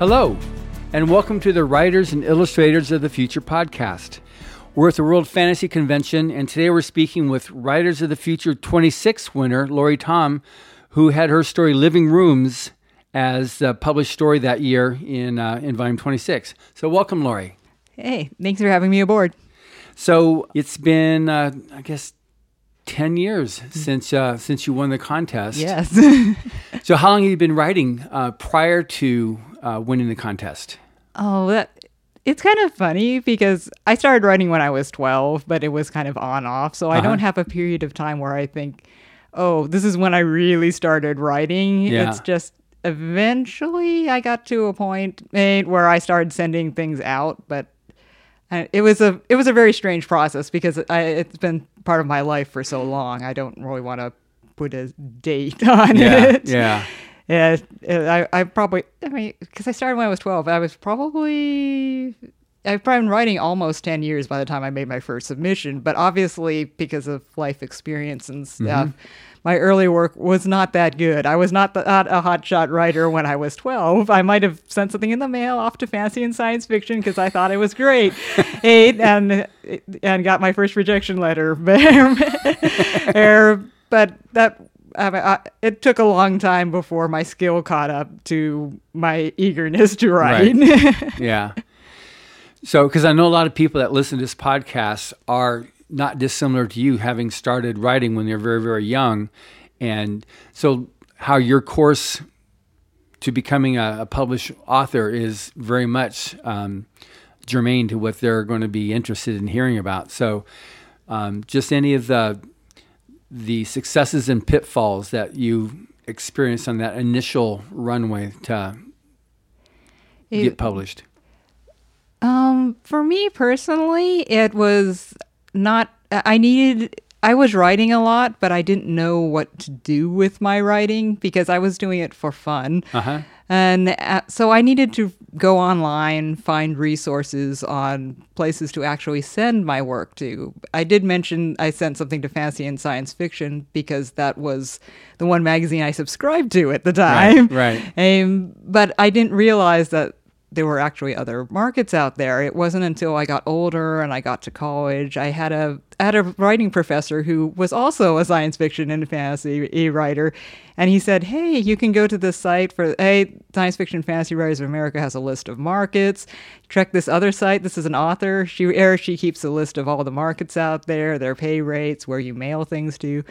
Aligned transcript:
Hello, 0.00 0.34
and 0.94 1.10
welcome 1.10 1.40
to 1.40 1.52
the 1.52 1.62
Writers 1.62 2.14
and 2.14 2.24
Illustrators 2.24 2.90
of 2.90 3.02
the 3.02 3.10
Future 3.10 3.42
podcast. 3.42 4.20
We're 4.74 4.88
at 4.88 4.94
the 4.94 5.04
World 5.04 5.28
Fantasy 5.28 5.68
Convention, 5.68 6.30
and 6.30 6.48
today 6.48 6.70
we're 6.70 6.80
speaking 6.80 7.28
with 7.28 7.50
Writers 7.50 8.00
of 8.00 8.08
the 8.08 8.16
Future 8.16 8.54
26 8.54 9.34
winner, 9.34 9.68
Laurie 9.68 9.98
Tom, 9.98 10.40
who 10.92 11.10
had 11.10 11.28
her 11.28 11.42
story 11.42 11.74
Living 11.74 12.08
Rooms 12.08 12.70
as 13.12 13.58
the 13.58 13.74
published 13.74 14.10
story 14.10 14.38
that 14.38 14.62
year 14.62 14.98
in, 15.04 15.38
uh, 15.38 15.60
in 15.62 15.76
volume 15.76 15.98
26. 15.98 16.54
So, 16.72 16.88
welcome, 16.88 17.22
Laurie. 17.22 17.58
Hey, 17.94 18.30
thanks 18.42 18.62
for 18.62 18.68
having 18.68 18.90
me 18.90 19.00
aboard. 19.00 19.34
So, 19.96 20.48
it's 20.54 20.78
been, 20.78 21.28
uh, 21.28 21.52
I 21.74 21.82
guess, 21.82 22.14
10 22.86 23.18
years 23.18 23.60
since 23.68 24.14
uh, 24.14 24.38
since 24.38 24.66
you 24.66 24.72
won 24.72 24.88
the 24.88 24.98
contest. 24.98 25.58
Yes. 25.58 25.90
so 26.82 26.96
how 26.96 27.10
long 27.10 27.22
have 27.22 27.30
you 27.30 27.36
been 27.36 27.54
writing 27.54 28.02
uh, 28.10 28.30
prior 28.32 28.82
to 28.82 29.38
uh, 29.62 29.80
winning 29.84 30.08
the 30.08 30.14
contest? 30.14 30.78
oh, 31.16 31.48
that 31.48 31.84
it's 32.24 32.42
kind 32.42 32.58
of 32.60 32.72
funny 32.74 33.18
because 33.18 33.68
I 33.86 33.94
started 33.94 34.24
writing 34.26 34.50
when 34.50 34.60
I 34.60 34.70
was 34.70 34.90
12, 34.90 35.44
but 35.48 35.64
it 35.64 35.68
was 35.68 35.90
kind 35.90 36.06
of 36.06 36.16
on 36.18 36.44
off. 36.46 36.74
So 36.74 36.90
I 36.90 36.98
Uh-huh. 36.98 37.08
don't 37.08 37.18
have 37.18 37.38
a 37.38 37.44
period 37.44 37.82
of 37.82 37.94
time 37.94 38.18
where 38.20 38.34
I 38.34 38.46
think, 38.46 38.84
oh, 39.34 39.66
this 39.66 39.84
is 39.84 39.96
when 39.96 40.12
I 40.14 40.18
really 40.20 40.70
started 40.70 41.18
writing. 41.18 41.82
Yeah. 41.82 42.08
It's 42.10 42.20
just 42.20 42.52
eventually 42.84 44.08
I 44.08 44.20
got 44.20 44.46
to 44.46 44.66
a 44.66 44.72
point 44.72 45.22
eh, 45.34 45.62
where 45.62 45.88
I 45.88 45.98
started 45.98 46.32
sending 46.32 46.72
things 46.72 47.00
out, 47.00 47.42
but 47.48 47.66
uh, 48.50 48.64
it 48.72 48.82
was 48.82 49.00
a 49.00 49.20
it 49.28 49.36
was 49.36 49.46
a 49.46 49.52
very 49.52 49.72
strange 49.72 50.08
process 50.08 50.50
because 50.50 50.78
I, 50.90 51.00
it's 51.02 51.36
been 51.38 51.66
part 51.84 52.00
of 52.00 52.06
my 52.06 52.20
life 52.20 52.48
for 52.50 52.64
so 52.64 52.82
long. 52.82 53.22
I 53.22 53.32
don't 53.32 53.56
really 53.58 53.80
want 53.80 54.00
to 54.00 54.12
put 54.56 54.74
a 54.74 54.88
date 55.22 55.62
on 55.66 55.96
Yeah, 55.96 56.24
it. 56.24 56.48
yeah. 56.48 56.84
Yeah, 57.30 57.58
I, 57.88 58.26
I 58.32 58.42
probably, 58.42 58.82
I 59.04 59.08
mean, 59.08 59.34
because 59.38 59.68
I 59.68 59.70
started 59.70 59.96
when 59.96 60.06
I 60.06 60.08
was 60.10 60.18
12. 60.18 60.48
I 60.48 60.58
was 60.58 60.74
probably, 60.74 62.16
I've 62.64 62.82
probably 62.82 63.02
been 63.02 63.08
writing 63.08 63.38
almost 63.38 63.84
10 63.84 64.02
years 64.02 64.26
by 64.26 64.40
the 64.40 64.44
time 64.44 64.64
I 64.64 64.70
made 64.70 64.88
my 64.88 64.98
first 64.98 65.28
submission. 65.28 65.78
But 65.78 65.94
obviously, 65.94 66.64
because 66.64 67.06
of 67.06 67.22
life 67.36 67.62
experience 67.62 68.28
and 68.28 68.48
stuff, 68.48 68.90
my 69.44 69.56
early 69.58 69.86
work 69.86 70.16
was 70.16 70.44
not 70.44 70.72
that 70.72 70.98
good. 70.98 71.24
I 71.24 71.36
was 71.36 71.52
not, 71.52 71.72
the, 71.72 71.84
not 71.84 72.08
a 72.08 72.20
hotshot 72.20 72.68
writer 72.68 73.08
when 73.08 73.26
I 73.26 73.36
was 73.36 73.54
12. 73.54 74.10
I 74.10 74.22
might 74.22 74.42
have 74.42 74.60
sent 74.66 74.90
something 74.90 75.10
in 75.10 75.20
the 75.20 75.28
mail 75.28 75.56
off 75.56 75.78
to 75.78 75.86
fantasy 75.86 76.24
and 76.24 76.34
science 76.34 76.66
fiction 76.66 76.98
because 76.98 77.16
I 77.16 77.30
thought 77.30 77.52
it 77.52 77.58
was 77.58 77.74
great. 77.74 78.12
Eight, 78.64 78.98
and, 78.98 79.46
and 80.02 80.24
got 80.24 80.40
my 80.40 80.52
first 80.52 80.74
rejection 80.74 81.18
letter. 81.18 81.52
Er, 83.14 83.64
but 83.88 84.14
that 84.32 84.60
I 85.00 85.10
mean, 85.10 85.22
I, 85.22 85.38
it 85.62 85.80
took 85.80 85.98
a 85.98 86.04
long 86.04 86.38
time 86.38 86.70
before 86.70 87.08
my 87.08 87.22
skill 87.22 87.62
caught 87.62 87.90
up 87.90 88.22
to 88.24 88.78
my 88.92 89.32
eagerness 89.36 89.96
to 89.96 90.12
write. 90.12 90.54
yeah. 91.18 91.52
So, 92.62 92.86
because 92.86 93.06
I 93.06 93.12
know 93.12 93.26
a 93.26 93.28
lot 93.28 93.46
of 93.46 93.54
people 93.54 93.80
that 93.80 93.92
listen 93.92 94.18
to 94.18 94.22
this 94.22 94.34
podcast 94.34 95.14
are 95.26 95.66
not 95.88 96.18
dissimilar 96.18 96.66
to 96.66 96.80
you, 96.80 96.98
having 96.98 97.30
started 97.30 97.78
writing 97.78 98.14
when 98.14 98.26
they're 98.26 98.38
very, 98.38 98.60
very 98.60 98.84
young. 98.84 99.30
And 99.80 100.26
so, 100.52 100.88
how 101.16 101.36
your 101.36 101.62
course 101.62 102.20
to 103.20 103.32
becoming 103.32 103.78
a, 103.78 103.98
a 104.00 104.06
published 104.06 104.52
author 104.66 105.08
is 105.08 105.52
very 105.56 105.86
much 105.86 106.36
um, 106.44 106.86
germane 107.46 107.88
to 107.88 107.98
what 107.98 108.20
they're 108.20 108.44
going 108.44 108.60
to 108.60 108.68
be 108.68 108.92
interested 108.92 109.36
in 109.36 109.46
hearing 109.46 109.78
about. 109.78 110.10
So, 110.10 110.44
um, 111.08 111.42
just 111.46 111.72
any 111.72 111.94
of 111.94 112.06
the 112.06 112.38
the 113.30 113.64
successes 113.64 114.28
and 114.28 114.46
pitfalls 114.46 115.10
that 115.10 115.34
you 115.34 115.86
experienced 116.06 116.66
on 116.68 116.78
that 116.78 116.96
initial 116.96 117.62
runway 117.70 118.32
to 118.42 118.76
It- 120.30 120.42
get 120.42 120.58
published. 120.58 121.02
Um, 122.22 122.76
for 122.84 123.02
me 123.02 123.28
personally, 123.30 124.20
it 124.22 124.52
was 124.54 125.14
not. 125.54 125.90
I 126.12 126.38
needed. 126.38 127.00
I 127.22 127.34
was 127.34 127.54
writing 127.54 127.92
a 127.92 128.02
lot, 128.02 128.40
but 128.40 128.50
I 128.52 128.62
didn't 128.62 128.86
know 128.86 129.20
what 129.20 129.58
to 129.60 129.70
do 129.70 130.08
with 130.10 130.40
my 130.40 130.60
writing 130.60 131.14
because 131.14 131.48
I 131.48 131.58
was 131.58 131.78
doing 131.78 132.00
it 132.00 132.12
for 132.14 132.32
fun. 132.32 132.82
Uh 132.92 133.00
huh. 133.00 133.20
And 133.50 133.96
uh, 133.98 134.20
so 134.28 134.52
I 134.52 134.62
needed 134.62 134.92
to 134.92 135.12
go 135.36 135.58
online, 135.58 136.36
find 136.36 136.78
resources 136.78 137.64
on 137.64 138.22
places 138.36 138.70
to 138.72 138.84
actually 138.84 139.22
send 139.22 139.66
my 139.66 139.82
work 139.82 140.14
to. 140.14 140.54
I 140.72 140.84
did 140.84 141.02
mention 141.02 141.56
I 141.58 141.70
sent 141.70 141.98
something 141.98 142.22
to 142.22 142.28
Fantasy 142.28 142.64
and 142.64 142.80
Science 142.80 143.12
Fiction 143.12 143.66
because 143.72 144.12
that 144.12 144.38
was 144.38 144.78
the 145.18 145.26
one 145.26 145.42
magazine 145.42 145.82
I 145.82 145.90
subscribed 145.90 146.52
to 146.52 146.70
at 146.70 146.84
the 146.84 146.92
time. 146.92 147.48
right. 147.48 147.92
Um, 148.00 148.54
but 148.64 148.94
I 148.98 149.10
didn't 149.10 149.32
realize 149.32 149.88
that 149.90 150.14
there 150.52 150.66
were 150.66 150.80
actually 150.80 151.14
other 151.14 151.46
markets 151.50 151.94
out 151.94 152.16
there. 152.16 152.42
It 152.42 152.56
wasn't 152.56 152.84
until 152.84 153.14
I 153.16 153.24
got 153.24 153.42
older 153.46 154.02
and 154.02 154.12
I 154.12 154.20
got 154.20 154.42
to 154.42 154.50
college. 154.50 155.16
I 155.16 155.26
had 155.26 155.52
a 155.52 155.80
had 156.00 156.14
a 156.14 156.22
writing 156.38 156.70
professor 156.70 157.22
who 157.22 157.52
was 157.56 157.72
also 157.72 158.18
a 158.18 158.24
science 158.24 158.56
fiction 158.56 158.90
and 158.90 159.08
fantasy 159.08 159.90
writer, 159.90 160.32
and 160.76 160.90
he 160.90 160.98
said, 160.98 161.24
"Hey, 161.24 161.56
you 161.58 161.76
can 161.76 161.92
go 161.92 162.06
to 162.06 162.18
this 162.18 162.36
site 162.36 162.72
for 162.72 162.94
hey, 162.98 163.32
Science 163.54 163.76
Fiction 163.76 164.02
Fantasy 164.02 164.34
Writers 164.34 164.60
of 164.60 164.68
America 164.68 165.00
has 165.00 165.14
a 165.14 165.20
list 165.20 165.48
of 165.48 165.58
markets. 165.58 166.26
Check 166.68 166.92
this 166.92 167.06
other 167.06 167.30
site. 167.32 167.62
This 167.62 167.78
is 167.78 167.86
an 167.86 167.94
author. 167.94 168.44
She 168.46 168.66
er, 168.66 168.96
she 168.96 169.16
keeps 169.16 169.44
a 169.44 169.50
list 169.50 169.78
of 169.78 169.86
all 169.86 170.02
the 170.02 170.10
markets 170.10 170.56
out 170.56 170.86
there, 170.86 171.18
their 171.18 171.34
pay 171.34 171.60
rates, 171.60 172.08
where 172.08 172.18
you 172.18 172.34
mail 172.34 172.64
things 172.64 172.98
to." 172.98 173.22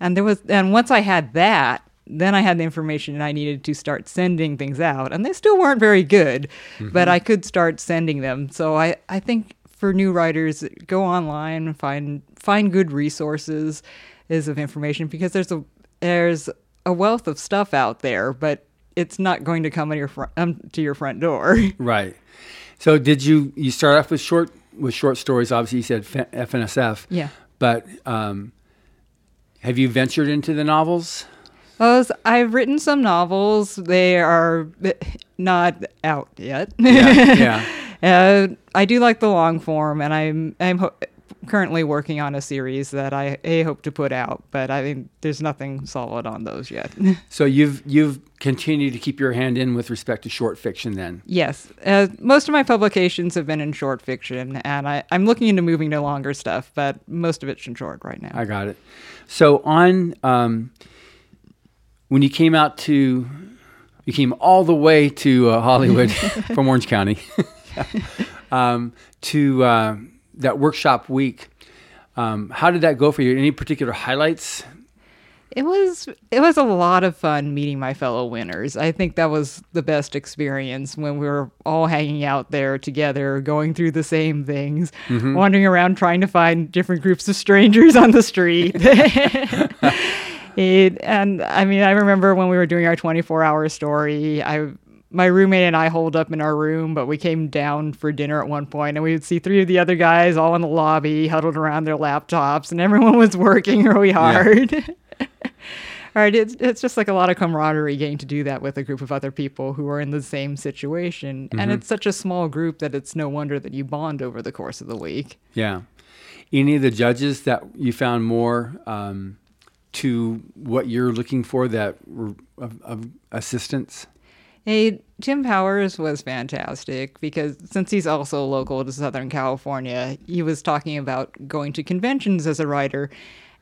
And 0.00 0.16
there 0.16 0.24
was 0.24 0.40
and 0.48 0.72
once 0.72 0.90
I 0.90 1.00
had 1.00 1.34
that, 1.34 1.88
then 2.06 2.34
I 2.34 2.40
had 2.40 2.58
the 2.58 2.64
information 2.64 3.14
and 3.14 3.22
I 3.22 3.32
needed 3.32 3.64
to 3.64 3.74
start 3.74 4.08
sending 4.08 4.56
things 4.56 4.80
out. 4.80 5.12
And 5.12 5.24
they 5.24 5.32
still 5.32 5.58
weren't 5.58 5.80
very 5.80 6.02
good, 6.02 6.48
but 6.80 7.08
I 7.08 7.18
could 7.18 7.44
start 7.44 7.80
sending 7.80 8.20
them. 8.20 8.50
So 8.50 8.76
I, 8.76 8.96
I 9.08 9.20
think 9.20 9.56
for 9.68 9.92
new 9.92 10.12
writers, 10.12 10.64
go 10.86 11.04
online, 11.04 11.74
find 11.74 12.22
find 12.36 12.72
good 12.72 12.92
resources 12.92 13.82
is 14.28 14.48
of 14.48 14.58
information 14.58 15.06
because 15.06 15.32
there's 15.32 15.52
a 15.52 15.64
there's 16.00 16.48
a 16.86 16.92
wealth 16.92 17.26
of 17.26 17.38
stuff 17.38 17.74
out 17.74 18.00
there, 18.00 18.32
but 18.32 18.66
it's 18.96 19.18
not 19.18 19.44
going 19.44 19.62
to 19.62 19.70
come 19.70 19.90
on 19.90 19.98
your 19.98 20.08
front 20.08 20.32
um, 20.36 20.60
to 20.72 20.82
your 20.82 20.94
front 20.94 21.20
door. 21.20 21.56
Right. 21.78 22.16
So 22.78 22.98
did 22.98 23.24
you 23.24 23.52
you 23.56 23.70
start 23.70 23.98
off 23.98 24.10
with 24.10 24.20
short 24.20 24.50
with 24.78 24.94
short 24.94 25.16
stories? 25.16 25.52
Obviously, 25.52 25.78
you 25.78 25.82
said 25.82 26.28
F&SF. 26.32 27.06
Yeah. 27.08 27.28
But 27.58 27.86
um, 28.04 28.52
have 29.60 29.78
you 29.78 29.88
ventured 29.88 30.28
into 30.28 30.52
the 30.54 30.64
novels? 30.64 31.26
Those 31.78 32.10
I've 32.24 32.54
written 32.54 32.78
some 32.78 33.02
novels. 33.02 33.76
They 33.76 34.18
are 34.18 34.66
not 35.38 35.82
out 36.02 36.28
yet. 36.36 36.72
Yeah. 36.78 37.34
yeah. 37.34 37.64
Uh, 38.02 38.48
I 38.74 38.84
do 38.84 39.00
like 39.00 39.20
the 39.20 39.30
long 39.30 39.58
form, 39.58 40.02
and 40.02 40.12
I'm 40.12 40.54
I'm 40.60 40.76
ho- 40.76 40.92
currently 41.46 41.84
working 41.84 42.20
on 42.20 42.34
a 42.34 42.40
series 42.42 42.90
that 42.90 43.14
I 43.14 43.38
hope 43.64 43.80
to 43.82 43.92
put 43.92 44.12
out, 44.12 44.42
but 44.50 44.70
I 44.70 44.82
mean 44.82 45.08
there's 45.22 45.40
nothing 45.40 45.86
solid 45.86 46.26
on 46.26 46.44
those 46.44 46.70
yet. 46.70 46.92
So 47.30 47.46
you've 47.46 47.82
you've 47.86 48.20
continued 48.40 48.92
to 48.92 48.98
keep 48.98 49.18
your 49.18 49.32
hand 49.32 49.56
in 49.56 49.74
with 49.74 49.88
respect 49.88 50.24
to 50.24 50.28
short 50.28 50.58
fiction. 50.58 50.96
Then. 50.96 51.22
yes, 51.24 51.72
uh, 51.86 52.08
most 52.18 52.46
of 52.46 52.52
my 52.52 52.62
publications 52.62 53.34
have 53.36 53.46
been 53.46 53.62
in 53.62 53.72
short 53.72 54.02
fiction, 54.02 54.56
and 54.58 54.86
I, 54.86 55.02
I'm 55.10 55.24
looking 55.24 55.48
into 55.48 55.62
moving 55.62 55.90
to 55.92 56.00
longer 56.02 56.34
stuff, 56.34 56.72
but 56.74 56.96
most 57.08 57.42
of 57.42 57.48
it's 57.48 57.66
in 57.66 57.74
short 57.74 58.00
right 58.04 58.20
now. 58.20 58.32
I 58.34 58.44
got 58.44 58.68
it. 58.68 58.76
So 59.28 59.62
on 59.64 60.14
um, 60.22 60.72
when 62.14 62.22
you 62.22 62.30
came 62.30 62.54
out 62.54 62.78
to 62.78 63.26
you 64.04 64.12
came 64.12 64.34
all 64.34 64.62
the 64.62 64.74
way 64.74 65.08
to 65.08 65.50
uh, 65.50 65.60
Hollywood 65.60 66.12
from 66.54 66.68
Orange 66.68 66.86
County 66.86 67.18
um, 68.52 68.92
to 69.22 69.64
uh, 69.64 69.96
that 70.34 70.60
workshop 70.60 71.08
week. 71.08 71.48
Um, 72.16 72.50
how 72.50 72.70
did 72.70 72.82
that 72.82 72.98
go 72.98 73.10
for 73.10 73.22
you? 73.22 73.36
Any 73.36 73.50
particular 73.50 73.92
highlights? 73.92 74.62
It 75.50 75.64
was 75.64 76.08
it 76.30 76.38
was 76.38 76.56
a 76.56 76.62
lot 76.62 77.02
of 77.02 77.16
fun 77.16 77.52
meeting 77.52 77.80
my 77.80 77.94
fellow 77.94 78.26
winners. 78.26 78.76
I 78.76 78.92
think 78.92 79.16
that 79.16 79.30
was 79.30 79.64
the 79.72 79.82
best 79.82 80.14
experience 80.14 80.96
when 80.96 81.18
we 81.18 81.26
were 81.26 81.50
all 81.66 81.88
hanging 81.88 82.22
out 82.22 82.52
there 82.52 82.78
together, 82.78 83.40
going 83.40 83.74
through 83.74 83.90
the 83.90 84.04
same 84.04 84.44
things, 84.44 84.92
wandering 85.10 85.66
around 85.66 85.96
trying 85.96 86.20
to 86.20 86.28
find 86.28 86.70
different 86.70 87.02
groups 87.02 87.26
of 87.26 87.34
strangers 87.34 87.96
on 87.96 88.12
the 88.12 88.22
street. 88.22 88.76
it, 90.56 90.98
and 91.02 91.42
I 91.42 91.64
mean, 91.64 91.82
I 91.82 91.90
remember 91.90 92.34
when 92.34 92.48
we 92.48 92.56
were 92.56 92.66
doing 92.66 92.86
our 92.86 92.96
24-hour 92.96 93.68
story, 93.68 94.42
I 94.42 94.70
my 95.14 95.26
roommate 95.26 95.62
and 95.62 95.76
I 95.76 95.88
holed 95.88 96.16
up 96.16 96.32
in 96.32 96.40
our 96.40 96.56
room, 96.56 96.92
but 96.92 97.06
we 97.06 97.16
came 97.16 97.46
down 97.48 97.92
for 97.92 98.10
dinner 98.10 98.42
at 98.42 98.48
one 98.48 98.66
point, 98.66 98.96
and 98.96 99.04
we 99.04 99.12
would 99.12 99.22
see 99.22 99.38
three 99.38 99.62
of 99.62 99.68
the 99.68 99.78
other 99.78 99.94
guys 99.94 100.36
all 100.36 100.56
in 100.56 100.60
the 100.60 100.68
lobby, 100.68 101.28
huddled 101.28 101.56
around 101.56 101.84
their 101.84 101.96
laptops, 101.96 102.72
and 102.72 102.80
everyone 102.80 103.16
was 103.16 103.36
working 103.36 103.84
really 103.84 104.10
hard. 104.10 104.74
All 105.20 105.26
right, 106.16 106.34
it's 106.34 106.56
it's 106.58 106.80
just 106.80 106.96
like 106.96 107.06
a 107.06 107.12
lot 107.12 107.30
of 107.30 107.36
camaraderie 107.36 107.96
getting 107.96 108.18
to 108.18 108.26
do 108.26 108.42
that 108.42 108.60
with 108.60 108.76
a 108.76 108.82
group 108.82 109.00
of 109.00 109.12
other 109.12 109.30
people 109.30 109.74
who 109.74 109.86
are 109.88 110.00
in 110.00 110.10
the 110.10 110.20
same 110.20 110.56
situation, 110.56 111.48
and 111.56 111.70
it's 111.70 111.86
such 111.86 112.06
a 112.06 112.12
small 112.12 112.48
group 112.48 112.80
that 112.80 112.92
it's 112.92 113.14
no 113.14 113.28
wonder 113.28 113.60
that 113.60 113.72
you 113.72 113.84
bond 113.84 114.20
over 114.20 114.42
the 114.42 114.52
course 114.52 114.80
of 114.80 114.88
the 114.88 114.96
week. 114.96 115.38
Yeah. 115.54 115.82
Any 116.52 116.76
of 116.76 116.82
the 116.82 116.90
judges 116.90 117.42
that 117.42 117.64
you 117.74 117.92
found 117.92 118.24
more 118.24 118.76
um, 118.86 119.38
to 119.94 120.42
what 120.54 120.88
you're 120.88 121.12
looking 121.12 121.42
for 121.44 121.68
that 121.68 121.96
of, 122.58 122.80
of 122.82 123.08
assistance? 123.32 124.06
Hey, 124.64 125.02
Tim 125.20 125.44
Powers 125.44 125.98
was 125.98 126.22
fantastic 126.22 127.20
because 127.20 127.58
since 127.70 127.90
he's 127.90 128.06
also 128.06 128.44
local 128.46 128.82
to 128.84 128.92
Southern 128.92 129.28
California, 129.28 130.16
he 130.26 130.42
was 130.42 130.62
talking 130.62 130.96
about 130.96 131.34
going 131.46 131.72
to 131.74 131.82
conventions 131.82 132.46
as 132.46 132.60
a 132.60 132.66
writer, 132.66 133.10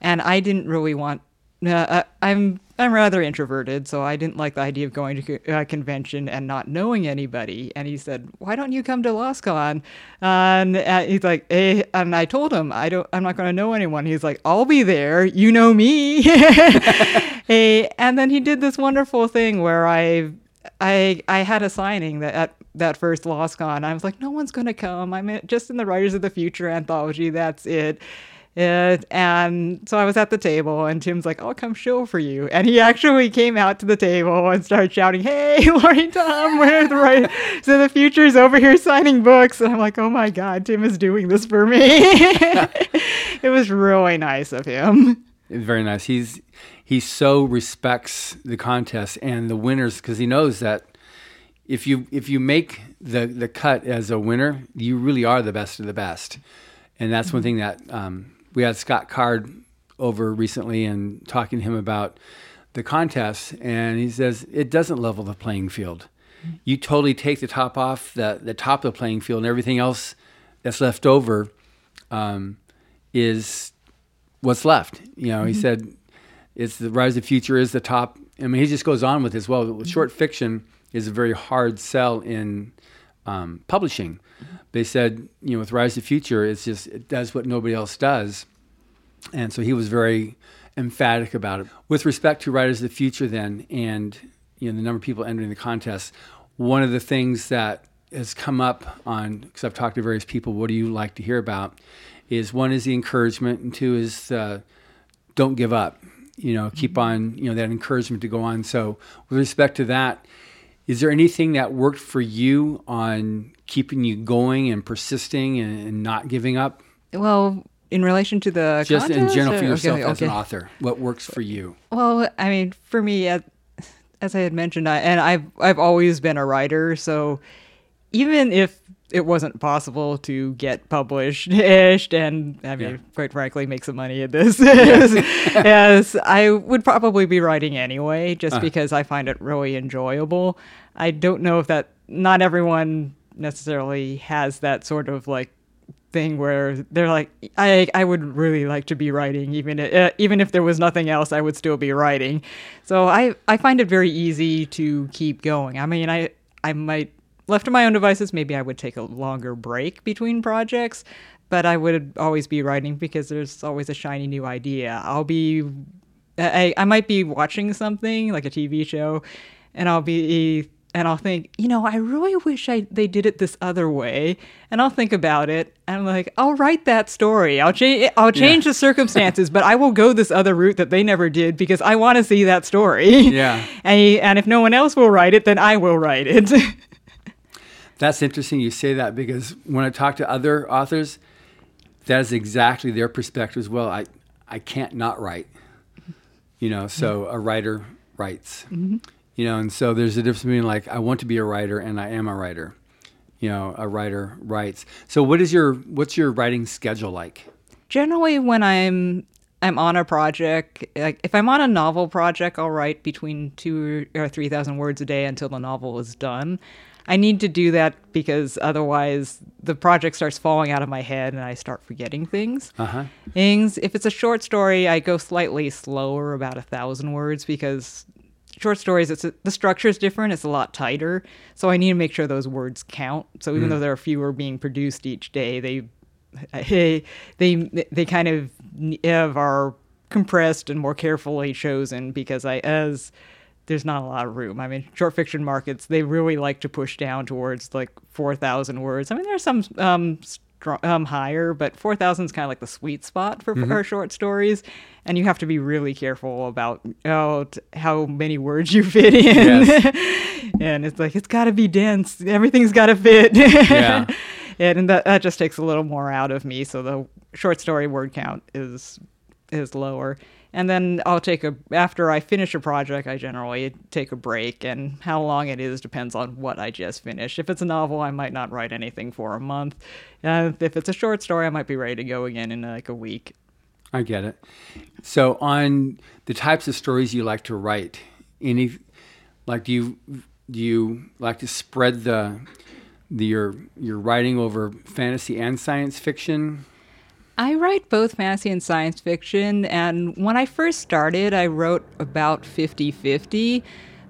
and 0.00 0.22
I 0.22 0.40
didn't 0.40 0.68
really 0.68 0.94
want. 0.94 1.22
Uh, 1.64 2.02
I'm 2.20 2.60
I'm 2.78 2.92
rather 2.92 3.22
introverted, 3.22 3.86
so 3.86 4.02
I 4.02 4.16
didn't 4.16 4.36
like 4.36 4.54
the 4.54 4.62
idea 4.62 4.86
of 4.86 4.92
going 4.92 5.22
to 5.22 5.38
a 5.46 5.64
convention 5.64 6.28
and 6.28 6.46
not 6.46 6.66
knowing 6.66 7.06
anybody. 7.06 7.70
And 7.76 7.86
he 7.86 7.96
said, 7.96 8.28
"Why 8.38 8.56
don't 8.56 8.72
you 8.72 8.82
come 8.82 9.02
to 9.04 9.10
LOSCON?" 9.10 9.82
And 10.20 10.76
uh, 10.76 11.00
he's 11.02 11.22
like, 11.22 11.46
"Hey," 11.50 11.84
and 11.94 12.16
I 12.16 12.24
told 12.24 12.52
him, 12.52 12.72
"I 12.72 12.88
don't. 12.88 13.06
I'm 13.12 13.22
not 13.22 13.36
going 13.36 13.48
to 13.48 13.52
know 13.52 13.74
anyone." 13.74 14.06
He's 14.06 14.24
like, 14.24 14.40
"I'll 14.44 14.64
be 14.64 14.82
there. 14.82 15.24
You 15.24 15.52
know 15.52 15.72
me." 15.72 16.22
hey, 16.22 17.88
and 17.98 18.18
then 18.18 18.30
he 18.30 18.40
did 18.40 18.60
this 18.60 18.76
wonderful 18.76 19.28
thing 19.28 19.62
where 19.62 19.86
I 19.86 20.32
I 20.80 21.22
I 21.28 21.40
had 21.40 21.62
a 21.62 21.70
signing 21.70 22.20
that 22.20 22.34
at 22.34 22.54
that 22.74 22.96
first 22.96 23.24
LOSCON. 23.24 23.84
I 23.84 23.94
was 23.94 24.04
like, 24.04 24.20
no 24.20 24.30
one's 24.30 24.50
gonna 24.50 24.74
come. 24.74 25.12
I'm 25.14 25.40
just 25.46 25.70
in 25.70 25.76
the 25.76 25.86
Writers 25.86 26.14
of 26.14 26.22
the 26.22 26.30
Future 26.30 26.68
anthology. 26.68 27.30
That's 27.30 27.66
it. 27.66 28.00
It. 28.54 29.06
And 29.10 29.88
so 29.88 29.96
I 29.96 30.04
was 30.04 30.18
at 30.18 30.28
the 30.28 30.36
table, 30.36 30.84
and 30.84 31.00
Tim's 31.00 31.24
like, 31.24 31.40
"I'll 31.40 31.54
come 31.54 31.72
show 31.72 32.04
for 32.04 32.18
you." 32.18 32.48
And 32.48 32.66
he 32.66 32.80
actually 32.80 33.30
came 33.30 33.56
out 33.56 33.78
to 33.78 33.86
the 33.86 33.96
table 33.96 34.50
and 34.50 34.62
started 34.62 34.92
shouting, 34.92 35.22
"Hey, 35.22 35.70
Laurie 35.70 36.08
Tom, 36.08 36.58
we're 36.58 36.86
the 36.86 36.96
right. 36.96 37.30
So 37.62 37.78
the 37.78 37.88
future's 37.88 38.36
over 38.36 38.58
here 38.58 38.76
signing 38.76 39.22
books." 39.22 39.62
And 39.62 39.72
I'm 39.72 39.78
like, 39.78 39.96
"Oh 39.98 40.10
my 40.10 40.28
God, 40.28 40.66
Tim 40.66 40.84
is 40.84 40.98
doing 40.98 41.28
this 41.28 41.46
for 41.46 41.66
me." 41.66 41.78
it 41.80 43.48
was 43.48 43.70
really 43.70 44.18
nice 44.18 44.52
of 44.52 44.66
him. 44.66 45.24
It's 45.48 45.64
very 45.64 45.82
nice. 45.82 46.04
He's 46.04 46.42
he 46.84 47.00
so 47.00 47.44
respects 47.44 48.36
the 48.44 48.58
contest 48.58 49.16
and 49.22 49.48
the 49.48 49.56
winners 49.56 49.96
because 49.96 50.18
he 50.18 50.26
knows 50.26 50.60
that 50.60 50.84
if 51.66 51.86
you 51.86 52.06
if 52.10 52.28
you 52.28 52.38
make 52.38 52.82
the 53.00 53.24
the 53.26 53.48
cut 53.48 53.86
as 53.86 54.10
a 54.10 54.18
winner, 54.18 54.64
you 54.74 54.98
really 54.98 55.24
are 55.24 55.40
the 55.40 55.54
best 55.54 55.80
of 55.80 55.86
the 55.86 55.94
best. 55.94 56.38
And 57.00 57.10
that's 57.10 57.28
mm-hmm. 57.28 57.36
one 57.38 57.42
thing 57.42 57.56
that 57.56 57.80
um, 57.88 58.32
we 58.54 58.62
had 58.62 58.76
Scott 58.76 59.08
Card 59.08 59.52
over 59.98 60.34
recently 60.34 60.84
and 60.84 61.26
talking 61.28 61.58
to 61.60 61.64
him 61.64 61.74
about 61.74 62.18
the 62.72 62.82
contest, 62.82 63.54
and 63.60 63.98
he 63.98 64.10
says 64.10 64.46
it 64.52 64.70
doesn't 64.70 64.96
level 64.98 65.24
the 65.24 65.34
playing 65.34 65.68
field. 65.68 66.08
Mm-hmm. 66.44 66.56
You 66.64 66.76
totally 66.76 67.14
take 67.14 67.40
the 67.40 67.46
top 67.46 67.76
off 67.76 68.14
the 68.14 68.40
the 68.42 68.54
top 68.54 68.84
of 68.84 68.92
the 68.92 68.98
playing 68.98 69.20
field, 69.20 69.38
and 69.38 69.46
everything 69.46 69.78
else 69.78 70.14
that's 70.62 70.80
left 70.80 71.06
over 71.06 71.48
um, 72.10 72.58
is 73.12 73.72
what's 74.40 74.64
left. 74.64 75.02
You 75.16 75.28
know, 75.28 75.38
mm-hmm. 75.40 75.48
he 75.48 75.54
said 75.54 75.96
it's 76.54 76.76
the 76.76 76.90
Writers 76.90 77.16
of 77.16 77.22
the 77.22 77.28
Future 77.28 77.58
is 77.58 77.72
the 77.72 77.80
top. 77.80 78.18
I 78.38 78.46
mean, 78.46 78.60
he 78.60 78.66
just 78.66 78.84
goes 78.84 79.02
on 79.02 79.22
with 79.22 79.34
as 79.34 79.48
well. 79.48 79.84
Short 79.84 80.10
fiction 80.10 80.64
is 80.92 81.06
a 81.06 81.10
very 81.10 81.32
hard 81.32 81.78
sell 81.78 82.20
in 82.20 82.72
um, 83.26 83.64
publishing. 83.68 84.20
They 84.72 84.84
said, 84.84 85.28
you 85.42 85.52
know, 85.52 85.58
with 85.58 85.72
Writers 85.72 85.96
of 85.96 86.02
the 86.02 86.06
Future, 86.06 86.44
it's 86.44 86.64
just 86.64 86.86
it 86.86 87.08
does 87.08 87.34
what 87.34 87.46
nobody 87.46 87.74
else 87.74 87.96
does, 87.96 88.46
and 89.32 89.52
so 89.52 89.62
he 89.62 89.72
was 89.72 89.88
very 89.88 90.36
emphatic 90.76 91.34
about 91.34 91.60
it. 91.60 91.66
With 91.88 92.06
respect 92.06 92.42
to 92.42 92.50
Writers 92.50 92.82
of 92.82 92.88
the 92.88 92.94
Future, 92.94 93.26
then, 93.26 93.66
and 93.70 94.18
you 94.58 94.70
know, 94.72 94.76
the 94.76 94.82
number 94.82 94.96
of 94.96 95.02
people 95.02 95.24
entering 95.24 95.50
the 95.50 95.56
contest, 95.56 96.14
one 96.56 96.82
of 96.82 96.90
the 96.90 97.00
things 97.00 97.48
that 97.48 97.84
has 98.12 98.34
come 98.34 98.60
up 98.60 99.00
on 99.06 99.38
because 99.38 99.64
I've 99.64 99.74
talked 99.74 99.96
to 99.96 100.02
various 100.02 100.24
people, 100.24 100.54
what 100.54 100.68
do 100.68 100.74
you 100.74 100.90
like 100.90 101.14
to 101.16 101.22
hear 101.22 101.38
about? 101.38 101.78
Is 102.28 102.52
one 102.52 102.72
is 102.72 102.84
the 102.84 102.94
encouragement, 102.94 103.60
and 103.60 103.74
two 103.74 103.94
is 103.94 104.28
the 104.28 104.62
don't 105.34 105.54
give 105.54 105.72
up 105.72 106.02
you 106.36 106.54
know, 106.54 106.70
keep 106.74 106.96
on, 106.98 107.36
you 107.36 107.44
know, 107.44 107.54
that 107.54 107.70
encouragement 107.70 108.22
to 108.22 108.28
go 108.28 108.42
on. 108.42 108.64
So, 108.64 108.98
with 109.28 109.38
respect 109.38 109.76
to 109.76 109.84
that, 109.86 110.24
is 110.86 111.00
there 111.00 111.10
anything 111.10 111.52
that 111.52 111.72
worked 111.72 111.98
for 111.98 112.20
you 112.20 112.82
on 112.88 113.52
keeping 113.66 114.04
you 114.04 114.16
going 114.16 114.70
and 114.70 114.84
persisting 114.84 115.58
and, 115.60 115.88
and 115.88 116.02
not 116.02 116.28
giving 116.28 116.56
up? 116.56 116.82
Well, 117.12 117.64
in 117.90 118.04
relation 118.04 118.40
to 118.40 118.50
the 118.50 118.84
just 118.86 119.10
in 119.10 119.28
general 119.28 119.58
for 119.58 119.64
yourself 119.64 120.00
okay, 120.00 120.10
as 120.10 120.22
an 120.22 120.30
author, 120.30 120.70
what 120.80 120.98
works 120.98 121.26
for 121.26 121.40
you? 121.40 121.76
Well, 121.90 122.28
I 122.38 122.48
mean, 122.48 122.72
for 122.72 123.02
me, 123.02 123.28
as, 123.28 123.42
as 124.20 124.34
I 124.34 124.40
had 124.40 124.52
mentioned, 124.52 124.88
I, 124.88 124.98
and 124.98 125.20
I've 125.20 125.44
I've 125.60 125.78
always 125.78 126.18
been 126.20 126.36
a 126.36 126.46
writer, 126.46 126.96
so 126.96 127.40
even 128.12 128.52
if 128.52 128.80
it 129.12 129.26
wasn't 129.26 129.60
possible 129.60 130.18
to 130.18 130.54
get 130.54 130.88
published 130.88 131.52
and 131.52 132.58
I 132.64 132.76
mean, 132.76 132.90
yeah. 132.90 132.96
quite 133.14 133.32
frankly, 133.32 133.66
make 133.66 133.84
some 133.84 133.96
money 133.96 134.22
at 134.22 134.32
this. 134.32 134.58
Yes, 135.52 136.16
I 136.24 136.50
would 136.50 136.84
probably 136.84 137.26
be 137.26 137.40
writing 137.40 137.76
anyway, 137.76 138.34
just 138.34 138.56
uh. 138.56 138.60
because 138.60 138.92
I 138.92 139.02
find 139.02 139.28
it 139.28 139.40
really 139.40 139.76
enjoyable. 139.76 140.58
I 140.96 141.10
don't 141.10 141.42
know 141.42 141.58
if 141.58 141.66
that 141.66 141.90
not 142.08 142.42
everyone 142.42 143.14
necessarily 143.36 144.16
has 144.16 144.60
that 144.60 144.84
sort 144.84 145.08
of 145.08 145.28
like 145.28 145.50
thing 146.12 146.38
where 146.38 146.76
they're 146.90 147.08
like, 147.08 147.30
I 147.56 147.88
I 147.94 148.04
would 148.04 148.22
really 148.36 148.66
like 148.66 148.86
to 148.86 148.94
be 148.94 149.10
writing, 149.10 149.54
even 149.54 149.80
uh, 149.80 150.10
even 150.18 150.40
if 150.40 150.52
there 150.52 150.62
was 150.62 150.78
nothing 150.78 151.08
else, 151.10 151.32
I 151.32 151.40
would 151.40 151.56
still 151.56 151.76
be 151.76 151.92
writing. 151.92 152.42
So 152.84 153.08
I 153.08 153.34
I 153.48 153.56
find 153.56 153.80
it 153.80 153.88
very 153.88 154.10
easy 154.10 154.66
to 154.66 155.08
keep 155.12 155.42
going. 155.42 155.78
I 155.78 155.86
mean, 155.86 156.08
I 156.08 156.30
I 156.64 156.72
might 156.72 157.12
left 157.52 157.66
to 157.66 157.70
my 157.70 157.86
own 157.86 157.92
devices, 157.92 158.32
maybe 158.32 158.56
I 158.56 158.62
would 158.62 158.78
take 158.78 158.96
a 158.96 159.02
longer 159.02 159.54
break 159.54 160.02
between 160.02 160.42
projects, 160.42 161.04
but 161.50 161.64
I 161.64 161.76
would 161.76 162.14
always 162.16 162.46
be 162.48 162.62
writing 162.62 162.96
because 162.96 163.28
there's 163.28 163.62
always 163.62 163.88
a 163.88 163.94
shiny 163.94 164.26
new 164.26 164.44
idea. 164.44 165.00
I'll 165.04 165.22
be, 165.22 165.62
I, 166.38 166.74
I 166.76 166.84
might 166.84 167.06
be 167.06 167.22
watching 167.22 167.72
something 167.74 168.32
like 168.32 168.44
a 168.44 168.50
TV 168.50 168.86
show, 168.86 169.22
and 169.74 169.88
I'll 169.88 170.02
be, 170.02 170.68
and 170.94 171.06
I'll 171.06 171.16
think, 171.16 171.50
you 171.58 171.68
know, 171.68 171.86
I 171.86 171.96
really 171.96 172.36
wish 172.36 172.68
I 172.68 172.86
they 172.90 173.06
did 173.06 173.26
it 173.26 173.38
this 173.38 173.56
other 173.60 173.90
way, 173.90 174.38
and 174.70 174.80
I'll 174.80 174.90
think 174.90 175.12
about 175.12 175.50
it, 175.50 175.76
and 175.86 175.98
I'm 175.98 176.06
like, 176.06 176.32
I'll 176.36 176.54
write 176.54 176.86
that 176.86 177.10
story. 177.10 177.60
I'll 177.60 177.72
change, 177.72 178.10
I'll 178.16 178.32
change 178.32 178.64
yeah. 178.64 178.70
the 178.70 178.74
circumstances, 178.74 179.50
but 179.50 179.62
I 179.62 179.74
will 179.74 179.92
go 179.92 180.12
this 180.12 180.30
other 180.30 180.54
route 180.54 180.78
that 180.78 180.90
they 180.90 181.02
never 181.02 181.30
did 181.30 181.56
because 181.56 181.80
I 181.80 181.96
want 181.96 182.16
to 182.16 182.24
see 182.24 182.44
that 182.44 182.64
story. 182.64 183.10
Yeah, 183.10 183.64
and 183.84 184.20
and 184.20 184.38
if 184.38 184.46
no 184.46 184.60
one 184.60 184.74
else 184.74 184.96
will 184.96 185.10
write 185.10 185.34
it, 185.34 185.44
then 185.44 185.58
I 185.58 185.76
will 185.76 185.98
write 185.98 186.26
it. 186.26 186.50
That's 188.02 188.20
interesting 188.20 188.58
you 188.58 188.72
say 188.72 188.94
that 188.94 189.14
because 189.14 189.54
when 189.62 189.84
I 189.84 189.90
talk 189.90 190.16
to 190.16 190.28
other 190.28 190.68
authors, 190.68 191.20
that 192.06 192.18
is 192.18 192.32
exactly 192.32 192.90
their 192.90 193.08
perspective 193.08 193.60
as 193.60 193.68
well. 193.68 193.88
I, 193.88 194.06
I 194.48 194.58
can't 194.58 194.94
not 194.94 195.20
write, 195.20 195.46
you 196.58 196.68
know, 196.68 196.88
so 196.88 197.26
a 197.28 197.38
writer 197.38 197.84
writes, 198.16 198.64
mm-hmm. 198.64 198.96
you 199.36 199.44
know, 199.44 199.60
and 199.60 199.72
so 199.72 199.94
there's 199.94 200.16
a 200.16 200.22
difference 200.24 200.42
between 200.42 200.64
like, 200.64 200.88
I 200.88 200.98
want 200.98 201.20
to 201.20 201.26
be 201.26 201.36
a 201.36 201.44
writer 201.44 201.78
and 201.78 202.00
I 202.00 202.08
am 202.08 202.26
a 202.26 202.34
writer, 202.34 202.74
you 203.38 203.48
know, 203.48 203.72
a 203.78 203.86
writer 203.86 204.36
writes. 204.40 204.84
So 205.06 205.22
what 205.22 205.40
is 205.40 205.52
your, 205.52 205.74
what's 205.74 206.16
your 206.16 206.32
writing 206.32 206.66
schedule 206.66 207.12
like? 207.12 207.46
Generally 207.88 208.40
when 208.40 208.64
I'm 208.64 209.28
I'm 209.62 209.78
on 209.78 209.94
a 209.94 210.04
project, 210.04 210.84
like 210.96 211.20
if 211.22 211.36
I'm 211.36 211.48
on 211.48 211.60
a 211.60 211.68
novel 211.68 212.08
project, 212.08 212.58
I'll 212.58 212.68
write 212.68 213.04
between 213.04 213.52
two 213.52 214.06
or 214.16 214.28
three 214.28 214.48
thousand 214.48 214.78
words 214.78 215.00
a 215.00 215.04
day 215.04 215.24
until 215.24 215.48
the 215.48 215.60
novel 215.60 216.00
is 216.00 216.16
done. 216.16 216.58
I 217.06 217.16
need 217.16 217.40
to 217.40 217.48
do 217.48 217.70
that 217.72 217.94
because 218.12 218.58
otherwise 218.62 219.38
the 219.62 219.74
project 219.74 220.16
starts 220.16 220.38
falling 220.38 220.70
out 220.70 220.82
of 220.82 220.88
my 220.88 221.02
head 221.02 221.32
and 221.32 221.42
I 221.42 221.54
start 221.54 221.82
forgetting 221.82 222.26
things. 222.26 222.72
Uh-huh. 222.78 223.04
Things. 223.32 223.78
If 223.78 223.94
it's 223.94 224.06
a 224.06 224.10
short 224.10 224.42
story, 224.42 224.88
I 224.88 225.00
go 225.00 225.18
slightly 225.18 225.70
slower, 225.70 226.34
about 226.34 226.56
a 226.56 226.62
thousand 226.62 227.12
words, 227.12 227.44
because 227.44 228.06
short 228.58 228.78
stories, 228.78 229.10
it's 229.10 229.24
a, 229.24 229.34
the 229.42 229.50
structure 229.50 229.88
is 229.88 229.98
different. 229.98 230.32
It's 230.32 230.44
a 230.44 230.48
lot 230.48 230.72
tighter, 230.72 231.22
so 231.54 231.70
I 231.70 231.76
need 231.76 231.88
to 231.88 231.94
make 231.94 232.12
sure 232.12 232.26
those 232.26 232.48
words 232.48 232.82
count. 232.82 233.26
So 233.40 233.54
even 233.54 233.66
mm. 233.66 233.70
though 233.70 233.80
there 233.80 233.92
are 233.92 233.96
fewer 233.96 234.32
being 234.32 234.58
produced 234.58 235.06
each 235.06 235.32
day, 235.32 235.60
they 235.60 235.82
they 236.52 237.04
they, 237.38 237.86
they 237.90 238.04
kind 238.04 238.28
of 238.28 239.36
are 239.36 239.74
compressed 240.08 240.70
and 240.70 240.78
more 240.78 240.94
carefully 240.94 241.52
chosen 241.52 242.12
because 242.12 242.44
I 242.44 242.58
as 242.58 243.12
there's 243.66 243.84
not 243.84 244.02
a 244.02 244.06
lot 244.06 244.26
of 244.26 244.36
room. 244.36 244.60
I 244.60 244.68
mean, 244.68 244.88
short 244.94 245.14
fiction 245.14 245.44
markets 245.44 245.86
they 245.86 246.02
really 246.02 246.36
like 246.36 246.60
to 246.60 246.68
push 246.68 246.96
down 246.96 247.26
towards 247.26 247.74
like 247.74 247.90
four 248.10 248.34
thousand 248.34 248.80
words. 248.80 249.10
I 249.10 249.14
mean, 249.14 249.24
there's 249.24 249.42
some 249.42 249.64
um, 249.78 250.18
strong, 250.22 250.78
um 250.82 251.04
higher, 251.04 251.54
but 251.54 251.76
four 251.76 251.94
thousand 251.94 252.26
is 252.26 252.32
kind 252.32 252.44
of 252.44 252.48
like 252.48 252.60
the 252.60 252.66
sweet 252.66 253.04
spot 253.04 253.42
for, 253.42 253.54
mm-hmm. 253.54 253.68
for 253.68 253.84
short 253.84 254.12
stories, 254.12 254.62
and 255.04 255.16
you 255.16 255.24
have 255.24 255.38
to 255.38 255.46
be 255.46 255.58
really 255.58 255.94
careful 255.94 256.48
about 256.48 256.80
oh, 257.04 257.44
t- 257.44 257.60
how 257.74 258.06
many 258.06 258.38
words 258.38 258.72
you 258.72 258.82
fit 258.82 259.14
in. 259.14 259.24
Yes. 259.24 259.96
and 260.60 260.84
it's 260.84 260.98
like 260.98 261.14
it's 261.14 261.28
got 261.28 261.44
to 261.44 261.52
be 261.52 261.68
dense. 261.68 262.20
Everything's 262.20 262.72
got 262.72 262.86
to 262.86 262.96
fit. 262.96 263.36
Yeah. 263.72 264.06
and 264.58 264.90
that 264.90 265.06
that 265.06 265.22
just 265.22 265.38
takes 265.38 265.56
a 265.56 265.62
little 265.62 265.84
more 265.84 266.10
out 266.10 266.30
of 266.30 266.44
me. 266.44 266.64
So 266.64 266.82
the 266.82 267.06
short 267.34 267.60
story 267.60 267.86
word 267.86 268.12
count 268.12 268.42
is 268.54 268.98
is 269.50 269.74
lower 269.74 270.18
and 270.52 270.68
then 270.68 271.00
I'll 271.06 271.20
take 271.20 271.44
a 271.44 271.54
after 271.70 272.10
I 272.10 272.20
finish 272.20 272.54
a 272.54 272.60
project. 272.60 273.08
I 273.08 273.16
generally 273.16 273.74
take 273.90 274.12
a 274.12 274.16
break, 274.16 274.64
and 274.64 274.98
how 275.00 275.22
long 275.22 275.48
it 275.48 275.60
is 275.60 275.80
depends 275.80 276.14
on 276.14 276.36
what 276.36 276.58
I 276.58 276.70
just 276.70 277.02
finished. 277.02 277.38
If 277.38 277.48
it's 277.48 277.62
a 277.62 277.66
novel, 277.66 278.00
I 278.00 278.10
might 278.10 278.32
not 278.32 278.50
write 278.50 278.72
anything 278.72 279.12
for 279.12 279.34
a 279.34 279.40
month. 279.40 279.76
If 280.22 280.76
it's 280.76 280.88
a 280.88 280.92
short 280.92 281.22
story, 281.22 281.46
I 281.46 281.50
might 281.50 281.66
be 281.66 281.76
ready 281.76 281.96
to 281.96 282.04
go 282.04 282.24
again 282.26 282.52
in 282.52 282.62
like 282.62 282.88
a 282.88 282.94
week. 282.94 283.34
I 283.92 284.02
get 284.02 284.24
it. 284.24 284.42
So 285.02 285.36
on 285.40 286.00
the 286.24 286.34
types 286.34 286.66
of 286.68 286.74
stories 286.74 287.14
you 287.14 287.24
like 287.24 287.44
to 287.44 287.54
write, 287.54 288.00
any 288.40 288.78
like 289.46 289.64
do 289.64 289.72
you 289.72 289.98
do 290.50 290.60
you 290.60 291.10
like 291.18 291.38
to 291.40 291.48
spread 291.48 292.04
the, 292.04 292.40
the 293.10 293.26
your 293.26 293.54
your 293.76 293.98
writing 293.98 294.38
over 294.38 294.72
fantasy 294.84 295.40
and 295.40 295.58
science 295.58 295.98
fiction? 295.98 296.64
I 297.42 297.54
write 297.54 297.88
both 297.88 298.14
fantasy 298.14 298.50
and 298.50 298.62
science 298.62 299.00
fiction, 299.00 299.64
and 299.64 300.16
when 300.16 300.36
I 300.36 300.46
first 300.46 300.78
started, 300.78 301.34
I 301.34 301.46
wrote 301.48 301.84
about 301.98 302.46
50 302.46 302.92
50, 302.92 303.64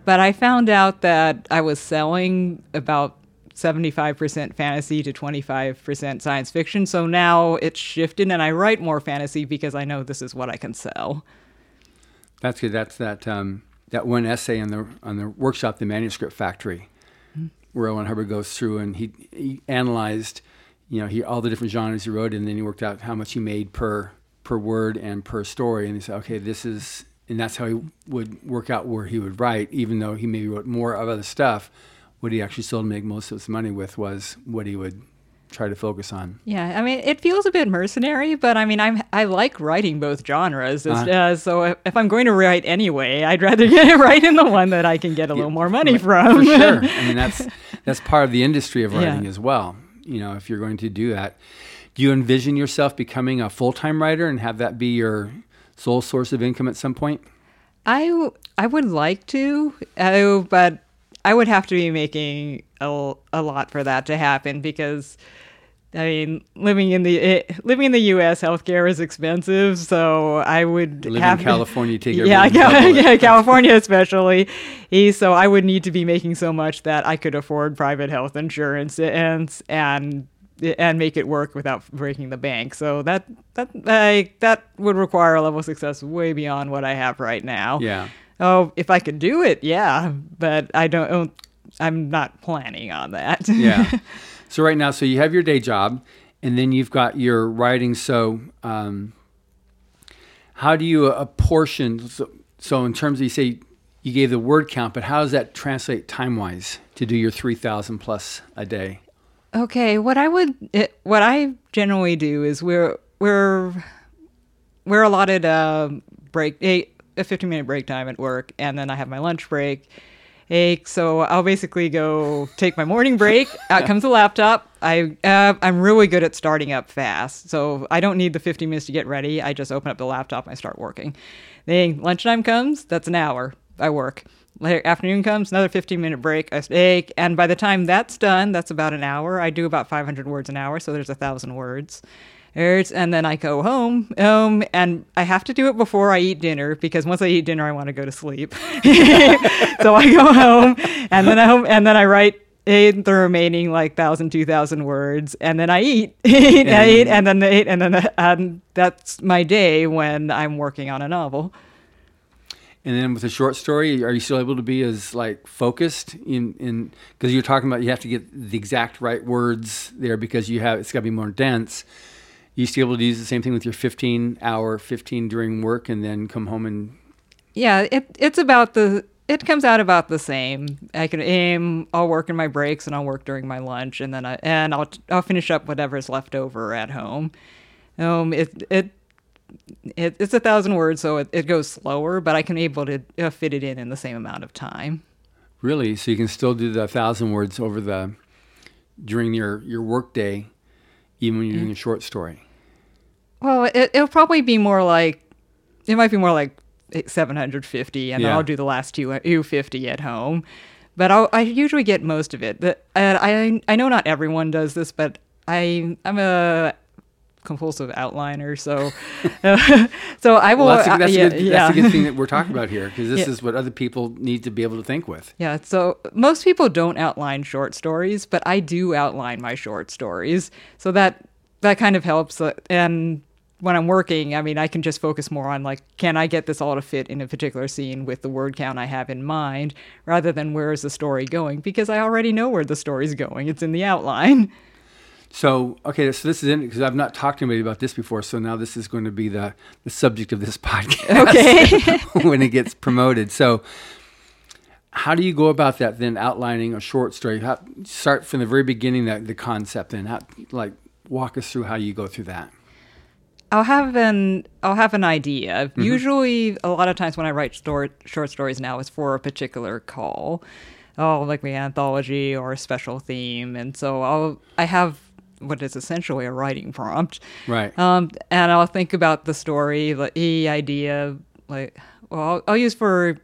but 0.04 0.20
I 0.20 0.32
found 0.32 0.68
out 0.68 1.00
that 1.00 1.48
I 1.50 1.62
was 1.62 1.78
selling 1.78 2.62
about 2.74 3.16
75% 3.54 4.52
fantasy 4.52 5.02
to 5.02 5.14
25% 5.14 6.20
science 6.20 6.50
fiction. 6.50 6.84
So 6.84 7.06
now 7.06 7.54
it's 7.56 7.80
shifted, 7.80 8.30
and 8.30 8.42
I 8.42 8.50
write 8.50 8.82
more 8.82 9.00
fantasy 9.00 9.46
because 9.46 9.74
I 9.74 9.86
know 9.86 10.02
this 10.02 10.20
is 10.20 10.34
what 10.34 10.50
I 10.50 10.58
can 10.58 10.74
sell. 10.74 11.24
That's 12.42 12.60
good. 12.60 12.72
That's 12.72 12.98
that 12.98 13.26
um, 13.26 13.62
that 13.88 14.06
one 14.06 14.26
essay 14.26 14.60
on 14.60 14.68
the 14.68 14.86
on 15.02 15.16
the 15.16 15.30
workshop, 15.30 15.78
the 15.78 15.86
manuscript 15.86 16.34
factory, 16.34 16.90
mm-hmm. 17.34 17.46
where 17.72 17.88
L. 17.88 17.96
Ron 17.96 18.04
Hubbard 18.04 18.28
goes 18.28 18.58
through 18.58 18.76
and 18.76 18.96
he, 18.96 19.10
he 19.32 19.62
analyzed, 19.68 20.42
you 20.92 21.00
know, 21.00 21.06
he 21.06 21.24
all 21.24 21.40
the 21.40 21.48
different 21.48 21.72
genres 21.72 22.04
he 22.04 22.10
wrote, 22.10 22.34
and 22.34 22.46
then 22.46 22.56
he 22.56 22.62
worked 22.62 22.82
out 22.82 23.00
how 23.00 23.14
much 23.14 23.32
he 23.32 23.40
made 23.40 23.72
per 23.72 24.12
per 24.44 24.58
word 24.58 24.96
and 24.96 25.24
per 25.24 25.42
story, 25.42 25.86
and 25.86 25.94
he 25.94 26.00
said, 26.00 26.16
okay, 26.16 26.36
this 26.36 26.64
is, 26.64 27.04
and 27.28 27.40
that's 27.40 27.56
how 27.56 27.66
he 27.66 27.80
would 28.06 28.42
work 28.46 28.68
out 28.68 28.86
where 28.86 29.06
he 29.06 29.18
would 29.18 29.40
write, 29.40 29.72
even 29.72 30.00
though 30.00 30.14
he 30.14 30.26
maybe 30.26 30.48
wrote 30.48 30.66
more 30.66 30.94
of 30.94 31.08
other 31.08 31.22
stuff 31.22 31.70
what 32.22 32.30
he 32.30 32.40
actually 32.40 32.62
still 32.62 32.84
make 32.84 33.02
most 33.02 33.32
of 33.32 33.36
his 33.36 33.48
money 33.48 33.72
with 33.72 33.98
was 33.98 34.36
what 34.44 34.64
he 34.64 34.76
would 34.76 35.02
try 35.50 35.68
to 35.68 35.74
focus 35.74 36.12
on. 36.12 36.38
Yeah, 36.44 36.78
I 36.78 36.82
mean, 36.82 37.00
it 37.00 37.20
feels 37.20 37.46
a 37.46 37.50
bit 37.50 37.66
mercenary, 37.66 38.36
but 38.36 38.56
I 38.56 38.64
mean, 38.64 38.78
I'm 38.78 39.02
I 39.12 39.24
like 39.24 39.58
writing 39.58 39.98
both 39.98 40.24
genres. 40.24 40.86
Uh, 40.86 40.92
uh, 40.92 41.36
so 41.36 41.64
if, 41.64 41.78
if, 41.84 41.96
I'm 41.96 42.06
going 42.06 42.26
to 42.26 42.32
write 42.32 42.62
anyway, 42.64 43.24
I'd 43.24 43.42
rather 43.42 43.66
get 43.68 43.98
write 43.98 44.22
in 44.22 44.36
the 44.36 44.44
one 44.44 44.70
that 44.70 44.86
I 44.86 44.98
can 44.98 45.14
get 45.14 45.30
a 45.30 45.34
little 45.34 45.50
more 45.50 45.68
money 45.68 45.98
from. 45.98 46.38
For 46.38 46.44
sure. 46.44 46.84
I 46.84 47.06
mean, 47.06 47.16
that's 47.16 47.44
that's 47.84 47.98
part 48.00 48.24
of 48.24 48.30
the 48.30 48.44
industry 48.44 48.84
of 48.84 48.94
writing 48.94 49.24
yeah. 49.24 49.28
as 49.28 49.40
well. 49.40 49.74
You 50.04 50.20
know, 50.20 50.34
if 50.34 50.48
you're 50.50 50.58
going 50.58 50.76
to 50.78 50.88
do 50.88 51.10
that, 51.10 51.36
do 51.94 52.02
you 52.02 52.12
envision 52.12 52.56
yourself 52.56 52.96
becoming 52.96 53.40
a 53.40 53.50
full 53.50 53.72
time 53.72 54.02
writer 54.02 54.28
and 54.28 54.40
have 54.40 54.58
that 54.58 54.78
be 54.78 54.94
your 54.94 55.32
sole 55.76 56.02
source 56.02 56.32
of 56.32 56.42
income 56.42 56.68
at 56.68 56.76
some 56.76 56.94
point? 56.94 57.20
I 57.86 58.30
I 58.56 58.66
would 58.66 58.84
like 58.84 59.26
to, 59.28 59.74
uh, 59.96 60.38
but 60.40 60.84
I 61.24 61.34
would 61.34 61.48
have 61.48 61.66
to 61.68 61.74
be 61.74 61.90
making 61.90 62.62
a, 62.80 63.14
a 63.32 63.42
lot 63.42 63.70
for 63.70 63.84
that 63.84 64.06
to 64.06 64.16
happen 64.16 64.60
because 64.60 65.16
I 65.94 66.04
mean, 66.04 66.44
living 66.54 66.90
in 66.90 67.02
the 67.02 67.18
it, 67.18 67.46
eh, 67.50 67.54
living 67.64 67.86
in 67.86 67.92
the 67.92 68.00
U.S., 68.00 68.40
healthcare 68.40 68.88
is 68.88 68.98
expensive, 68.98 69.78
so 69.78 70.38
I 70.38 70.64
would 70.64 71.04
live 71.04 71.22
have 71.22 71.40
in 71.40 71.44
California. 71.44 71.98
Take 71.98 72.16
yeah, 72.16 72.46
yeah, 72.46 73.16
California 73.18 73.74
especially. 73.74 74.48
So 75.12 75.34
I 75.34 75.46
would 75.46 75.64
need 75.64 75.84
to 75.84 75.90
be 75.90 76.04
making 76.04 76.36
so 76.36 76.52
much 76.52 76.82
that 76.84 77.06
I 77.06 77.16
could 77.16 77.34
afford 77.34 77.76
private 77.76 78.08
health 78.08 78.36
insurance 78.36 78.98
and 78.98 79.54
and 79.68 80.26
and 80.78 80.98
make 80.98 81.16
it 81.16 81.28
work 81.28 81.54
without 81.54 81.86
breaking 81.92 82.30
the 82.30 82.38
bank. 82.38 82.74
So 82.74 83.02
that 83.02 83.26
that 83.54 83.68
I, 83.86 84.32
that 84.40 84.64
would 84.78 84.96
require 84.96 85.34
a 85.34 85.42
level 85.42 85.58
of 85.58 85.64
success 85.66 86.02
way 86.02 86.32
beyond 86.32 86.70
what 86.70 86.84
I 86.84 86.94
have 86.94 87.20
right 87.20 87.44
now. 87.44 87.80
Yeah. 87.80 88.08
Oh, 88.40 88.72
if 88.76 88.88
I 88.88 88.98
could 88.98 89.18
do 89.18 89.42
it, 89.42 89.62
yeah, 89.62 90.10
but 90.38 90.70
I 90.72 90.88
don't. 90.88 91.32
I'm 91.80 92.10
not 92.10 92.40
planning 92.40 92.90
on 92.90 93.12
that. 93.12 93.46
yeah. 93.48 93.90
So 94.52 94.62
right 94.62 94.76
now, 94.76 94.90
so 94.90 95.06
you 95.06 95.16
have 95.16 95.32
your 95.32 95.42
day 95.42 95.60
job, 95.60 96.04
and 96.42 96.58
then 96.58 96.72
you've 96.72 96.90
got 96.90 97.18
your 97.18 97.48
writing. 97.48 97.94
So, 97.94 98.38
um, 98.62 99.14
how 100.52 100.76
do 100.76 100.84
you 100.84 101.06
apportion? 101.06 102.06
So, 102.06 102.28
so 102.58 102.84
in 102.84 102.92
terms 102.92 103.20
of 103.20 103.22
you 103.22 103.28
say 103.30 103.60
you 104.02 104.12
gave 104.12 104.28
the 104.28 104.38
word 104.38 104.68
count, 104.68 104.92
but 104.92 105.04
how 105.04 105.22
does 105.22 105.30
that 105.30 105.54
translate 105.54 106.06
time 106.06 106.36
wise 106.36 106.80
to 106.96 107.06
do 107.06 107.16
your 107.16 107.30
three 107.30 107.54
thousand 107.54 108.00
plus 108.00 108.42
a 108.54 108.66
day? 108.66 109.00
Okay, 109.54 109.96
what 109.96 110.18
I 110.18 110.28
would, 110.28 110.54
what 111.04 111.22
I 111.22 111.54
generally 111.72 112.16
do 112.16 112.44
is 112.44 112.62
we're 112.62 112.98
we're 113.20 113.72
we're 114.84 115.02
allotted 115.02 115.46
a 115.46 115.98
break 116.30 116.58
a 116.60 116.90
15 117.16 117.48
minute 117.48 117.64
break 117.64 117.86
time 117.86 118.06
at 118.06 118.18
work, 118.18 118.52
and 118.58 118.78
then 118.78 118.90
I 118.90 118.96
have 118.96 119.08
my 119.08 119.18
lunch 119.18 119.48
break. 119.48 119.88
So 120.84 121.20
I'll 121.20 121.42
basically 121.42 121.88
go 121.88 122.48
take 122.56 122.76
my 122.76 122.84
morning 122.84 123.16
break. 123.16 123.48
Out 123.70 123.86
comes 123.86 124.02
the 124.02 124.10
laptop. 124.10 124.68
I 124.82 125.16
uh, 125.24 125.54
I'm 125.62 125.80
really 125.80 126.06
good 126.06 126.22
at 126.22 126.34
starting 126.34 126.72
up 126.72 126.90
fast, 126.90 127.48
so 127.48 127.86
I 127.90 128.00
don't 128.00 128.18
need 128.18 128.34
the 128.34 128.38
50 128.38 128.66
minutes 128.66 128.84
to 128.86 128.92
get 128.92 129.06
ready. 129.06 129.40
I 129.40 129.54
just 129.54 129.72
open 129.72 129.90
up 129.90 129.96
the 129.96 130.04
laptop 130.04 130.44
and 130.44 130.52
I 130.52 130.54
start 130.54 130.78
working. 130.78 131.16
Then 131.64 132.02
lunchtime 132.02 132.42
comes. 132.42 132.84
That's 132.84 133.08
an 133.08 133.14
hour. 133.14 133.54
I 133.78 133.88
work. 133.88 134.24
Later 134.60 134.82
afternoon 134.84 135.22
comes, 135.22 135.50
another 135.50 135.70
15 135.70 136.00
minute 136.00 136.18
break. 136.18 136.52
I 136.52 136.60
take, 136.60 137.12
and 137.16 137.34
by 137.36 137.46
the 137.46 137.56
time 137.56 137.86
that's 137.86 138.18
done, 138.18 138.52
that's 138.52 138.70
about 138.70 138.92
an 138.92 139.02
hour. 139.02 139.40
I 139.40 139.48
do 139.48 139.64
about 139.64 139.88
500 139.88 140.28
words 140.28 140.50
an 140.50 140.58
hour, 140.58 140.78
so 140.78 140.92
there's 140.92 141.08
a 141.08 141.14
thousand 141.14 141.54
words 141.54 142.02
and 142.54 143.14
then 143.14 143.24
I 143.24 143.36
go 143.36 143.62
home, 143.62 144.12
um, 144.18 144.62
and 144.72 145.04
I 145.16 145.22
have 145.22 145.44
to 145.44 145.54
do 145.54 145.68
it 145.68 145.76
before 145.76 146.12
I 146.12 146.18
eat 146.18 146.40
dinner 146.40 146.74
because 146.76 147.06
once 147.06 147.22
I 147.22 147.28
eat 147.28 147.46
dinner, 147.46 147.66
I 147.66 147.72
want 147.72 147.86
to 147.86 147.92
go 147.92 148.04
to 148.04 148.12
sleep. 148.12 148.54
so 149.82 149.94
I 149.94 150.12
go 150.12 150.32
home, 150.32 150.76
and 151.10 151.26
then 151.26 151.38
I 151.38 151.46
home, 151.46 151.66
and 151.66 151.86
then 151.86 151.96
I 151.96 152.04
write 152.04 152.40
the 152.64 153.02
remaining 153.06 153.72
like 153.72 153.96
thousand, 153.96 154.30
two 154.30 154.44
thousand 154.44 154.84
words, 154.84 155.34
and 155.40 155.58
then 155.58 155.70
I 155.70 155.82
eat, 155.82 156.16
eat, 156.24 156.68
I 156.68 156.88
eat, 156.88 157.08
and 157.08 157.26
then 157.26 157.42
eat, 157.42 157.66
and 157.66 157.80
then 157.80 157.92
the, 157.92 158.20
and 158.20 158.60
that's 158.74 159.22
my 159.22 159.42
day 159.42 159.86
when 159.86 160.30
I'm 160.30 160.58
working 160.58 160.90
on 160.90 161.02
a 161.02 161.08
novel. 161.08 161.52
And 162.84 162.96
then 162.96 163.14
with 163.14 163.22
a 163.22 163.28
short 163.28 163.54
story, 163.54 164.02
are 164.02 164.10
you 164.10 164.18
still 164.18 164.40
able 164.40 164.56
to 164.56 164.62
be 164.62 164.82
as 164.82 165.14
like 165.14 165.46
focused 165.46 166.14
in 166.14 166.54
in 166.58 166.90
because 167.16 167.32
you're 167.32 167.42
talking 167.42 167.70
about 167.70 167.82
you 167.82 167.90
have 167.90 168.00
to 168.00 168.08
get 168.08 168.30
the 168.32 168.58
exact 168.58 169.00
right 169.00 169.24
words 169.24 169.92
there 169.96 170.16
because 170.16 170.50
you 170.50 170.60
have 170.60 170.80
it's 170.80 170.90
got 170.90 170.98
to 170.98 171.04
be 171.04 171.10
more 171.10 171.30
dense 171.30 171.84
you 172.54 172.62
used 172.62 172.74
to 172.74 172.78
be 172.78 172.86
able 172.86 172.96
to 172.96 173.04
use 173.04 173.18
the 173.18 173.24
same 173.24 173.42
thing 173.42 173.52
with 173.52 173.64
your 173.64 173.72
15 173.72 174.38
hour 174.42 174.78
15 174.78 175.28
during 175.28 175.62
work 175.62 175.88
and 175.88 176.04
then 176.04 176.28
come 176.28 176.46
home 176.46 176.66
and 176.66 176.96
yeah 177.54 177.86
it, 177.90 178.16
it's 178.18 178.38
about 178.38 178.74
the 178.74 179.04
it 179.28 179.46
comes 179.46 179.64
out 179.64 179.80
about 179.80 180.08
the 180.08 180.18
same 180.18 180.66
i 180.94 181.06
can 181.06 181.20
aim 181.20 181.86
i'll 181.92 182.08
work 182.08 182.28
in 182.28 182.36
my 182.36 182.46
breaks 182.46 182.86
and 182.86 182.94
i'll 182.94 183.04
work 183.04 183.24
during 183.24 183.46
my 183.46 183.58
lunch 183.58 184.00
and 184.00 184.12
then 184.12 184.24
i 184.24 184.38
and 184.42 184.74
i'll 184.74 184.88
i'll 185.10 185.22
finish 185.22 185.50
up 185.50 185.66
whatever's 185.66 186.08
left 186.08 186.34
over 186.34 186.74
at 186.74 186.90
home 186.90 187.30
um 187.98 188.32
it 188.32 188.62
it 188.70 188.90
it, 189.96 190.16
it's 190.18 190.34
a 190.34 190.40
thousand 190.40 190.74
words, 190.74 191.00
so 191.00 191.18
it, 191.18 191.28
it 191.32 191.46
goes 191.46 191.68
slower, 191.68 192.20
but 192.20 192.34
I 192.34 192.42
can 192.42 192.58
able 192.58 192.86
to 192.86 193.02
uh, 193.18 193.30
fit 193.30 193.54
it 193.54 193.62
in 193.62 193.78
in 193.78 193.88
the 193.88 193.96
same 193.96 194.16
amount 194.16 194.44
of 194.44 194.52
time. 194.52 195.02
Really? 195.60 195.96
So 195.96 196.10
you 196.10 196.16
can 196.16 196.28
still 196.28 196.54
do 196.54 196.72
the 196.72 196.88
thousand 196.88 197.32
words 197.32 197.60
over 197.60 197.80
the 197.80 198.14
during 199.04 199.34
your 199.34 199.62
your 199.62 199.82
work 199.82 200.12
day 200.12 200.46
even 201.22 201.38
when 201.38 201.48
you're 201.48 201.58
doing 201.58 201.70
a 201.70 201.76
short 201.76 202.02
story? 202.02 202.42
Well, 203.40 203.64
it, 203.64 203.90
it'll 203.94 204.08
probably 204.08 204.40
be 204.40 204.58
more 204.58 204.82
like 204.82 205.22
it 205.86 205.96
might 205.96 206.10
be 206.10 206.16
more 206.16 206.32
like 206.32 206.60
750, 207.06 208.12
and 208.12 208.22
yeah. 208.22 208.36
I'll 208.36 208.42
do 208.42 208.56
the 208.56 208.64
last 208.64 208.94
two 208.94 209.06
250 209.06 209.88
at 209.88 210.00
home. 210.00 210.44
But 210.96 211.10
I'll, 211.10 211.28
i 211.32 211.40
usually 211.40 211.84
get 211.84 212.02
most 212.02 212.34
of 212.34 212.42
it. 212.42 212.60
But 212.60 212.84
uh, 212.94 213.18
I 213.20 213.62
I 213.68 213.76
know 213.76 213.88
not 213.88 214.06
everyone 214.06 214.50
does 214.50 214.74
this, 214.74 214.92
but 214.92 215.18
I 215.48 215.96
I'm 216.04 216.18
a 216.18 216.74
compulsive 217.44 217.90
outliner, 217.90 218.58
so 218.58 218.90
so 220.20 220.36
I 220.36 220.54
will. 220.54 220.66
Well, 220.66 220.76
that's, 220.76 220.88
a, 220.88 220.98
that's, 220.98 221.12
uh, 221.12 221.18
yeah, 221.18 221.26
a 221.26 221.30
good, 221.30 221.40
yeah. 221.40 221.50
that's 221.50 221.78
a 221.78 221.82
good 221.82 221.92
thing 221.92 222.04
that 222.04 222.14
we're 222.14 222.26
talking 222.26 222.52
about 222.52 222.70
here 222.70 222.88
because 222.88 223.08
this 223.08 223.20
yeah. 223.26 223.32
is 223.32 223.42
what 223.42 223.54
other 223.54 223.70
people 223.70 224.14
need 224.18 224.44
to 224.44 224.50
be 224.50 224.62
able 224.62 224.76
to 224.76 224.84
think 224.84 225.08
with. 225.08 225.34
Yeah. 225.38 225.58
So 225.62 225.98
most 226.12 226.44
people 226.44 226.68
don't 226.68 226.98
outline 226.98 227.42
short 227.42 227.74
stories, 227.74 228.26
but 228.26 228.42
I 228.46 228.60
do 228.60 228.94
outline 228.94 229.40
my 229.40 229.54
short 229.54 229.90
stories, 229.90 230.50
so 230.78 230.92
that 230.92 231.28
that 231.60 231.78
kind 231.78 231.96
of 231.96 232.04
helps. 232.04 232.40
Uh, 232.40 232.52
and 232.68 233.22
when 233.60 233.76
I'm 233.76 233.86
working, 233.86 234.34
I 234.34 234.42
mean, 234.42 234.58
I 234.58 234.66
can 234.66 234.82
just 234.82 235.00
focus 235.00 235.30
more 235.30 235.48
on 235.48 235.62
like, 235.62 235.80
can 235.96 236.16
I 236.16 236.26
get 236.26 236.46
this 236.46 236.60
all 236.60 236.74
to 236.74 236.82
fit 236.82 237.06
in 237.06 237.20
a 237.20 237.28
particular 237.28 237.68
scene 237.68 238.04
with 238.04 238.22
the 238.22 238.28
word 238.28 238.56
count 238.56 238.76
I 238.76 238.86
have 238.86 239.08
in 239.08 239.22
mind, 239.22 239.72
rather 240.04 240.32
than 240.32 240.52
where 240.52 240.72
is 240.72 240.82
the 240.82 240.90
story 240.90 241.24
going? 241.24 241.60
Because 241.60 241.88
I 241.88 242.00
already 242.00 242.32
know 242.32 242.48
where 242.48 242.64
the 242.64 242.74
story's 242.74 243.14
going. 243.14 243.46
It's 243.46 243.62
in 243.62 243.70
the 243.70 243.84
outline. 243.84 244.50
So, 245.34 245.78
okay, 245.86 246.12
so 246.12 246.28
this 246.28 246.42
is 246.42 246.50
in 246.50 246.60
because 246.60 246.82
I've 246.82 246.94
not 246.94 247.14
talked 247.14 247.38
to 247.38 247.46
anybody 247.46 247.60
about 247.60 247.78
this 247.78 247.94
before. 247.94 248.22
So 248.22 248.38
now 248.38 248.54
this 248.54 248.76
is 248.76 248.86
going 248.86 249.04
to 249.04 249.10
be 249.10 249.30
the, 249.30 249.54
the 249.82 249.88
subject 249.88 250.30
of 250.30 250.40
this 250.40 250.56
podcast 250.58 251.28
okay. 251.28 251.98
when 252.28 252.42
it 252.42 252.48
gets 252.48 252.74
promoted. 252.74 253.32
So, 253.32 253.62
how 254.90 255.14
do 255.14 255.22
you 255.22 255.32
go 255.32 255.46
about 255.46 255.78
that 255.78 255.98
then 255.98 256.18
outlining 256.18 256.74
a 256.74 256.80
short 256.80 257.14
story? 257.14 257.40
How, 257.40 257.58
start 257.82 258.26
from 258.26 258.40
the 258.40 258.46
very 258.46 258.62
beginning, 258.62 259.06
that 259.06 259.26
the 259.26 259.34
concept, 259.34 259.90
then 259.90 260.04
how, 260.04 260.18
like 260.50 260.74
walk 261.08 261.38
us 261.38 261.50
through 261.50 261.62
how 261.62 261.76
you 261.76 261.94
go 261.94 262.06
through 262.06 262.24
that. 262.24 262.52
I'll 263.50 263.64
have 263.64 263.96
an 263.96 264.46
I'll 264.62 264.74
have 264.74 264.92
an 264.92 265.02
idea. 265.02 265.68
Mm-hmm. 265.68 265.82
Usually, 265.82 266.58
a 266.62 266.68
lot 266.68 266.88
of 266.88 266.96
times 266.96 267.16
when 267.16 267.24
I 267.24 267.30
write 267.30 267.54
story, 267.54 267.88
short 268.04 268.28
stories 268.28 268.60
now, 268.60 268.78
it's 268.80 268.90
for 268.90 269.14
a 269.14 269.20
particular 269.20 269.80
call. 269.80 270.42
Oh, 270.98 271.22
like 271.22 271.42
my 271.42 271.54
anthology 271.54 272.36
or 272.36 272.52
a 272.52 272.58
special 272.58 272.98
theme, 272.98 273.56
and 273.56 273.74
so 273.74 274.02
I'll 274.02 274.42
I 274.58 274.64
have 274.64 275.00
what 275.42 275.62
is 275.62 275.76
essentially 275.76 276.24
a 276.24 276.32
writing 276.32 276.72
prompt. 276.72 277.20
Right. 277.46 277.76
Um, 277.78 278.10
and 278.30 278.52
I'll 278.52 278.66
think 278.66 278.92
about 278.92 279.24
the 279.24 279.34
story, 279.34 279.92
the 279.92 280.48
idea. 280.48 281.16
Like, 281.48 281.78
well, 282.10 282.20
I'll, 282.20 282.42
I'll 282.48 282.56
use 282.56 282.74
for, 282.74 283.16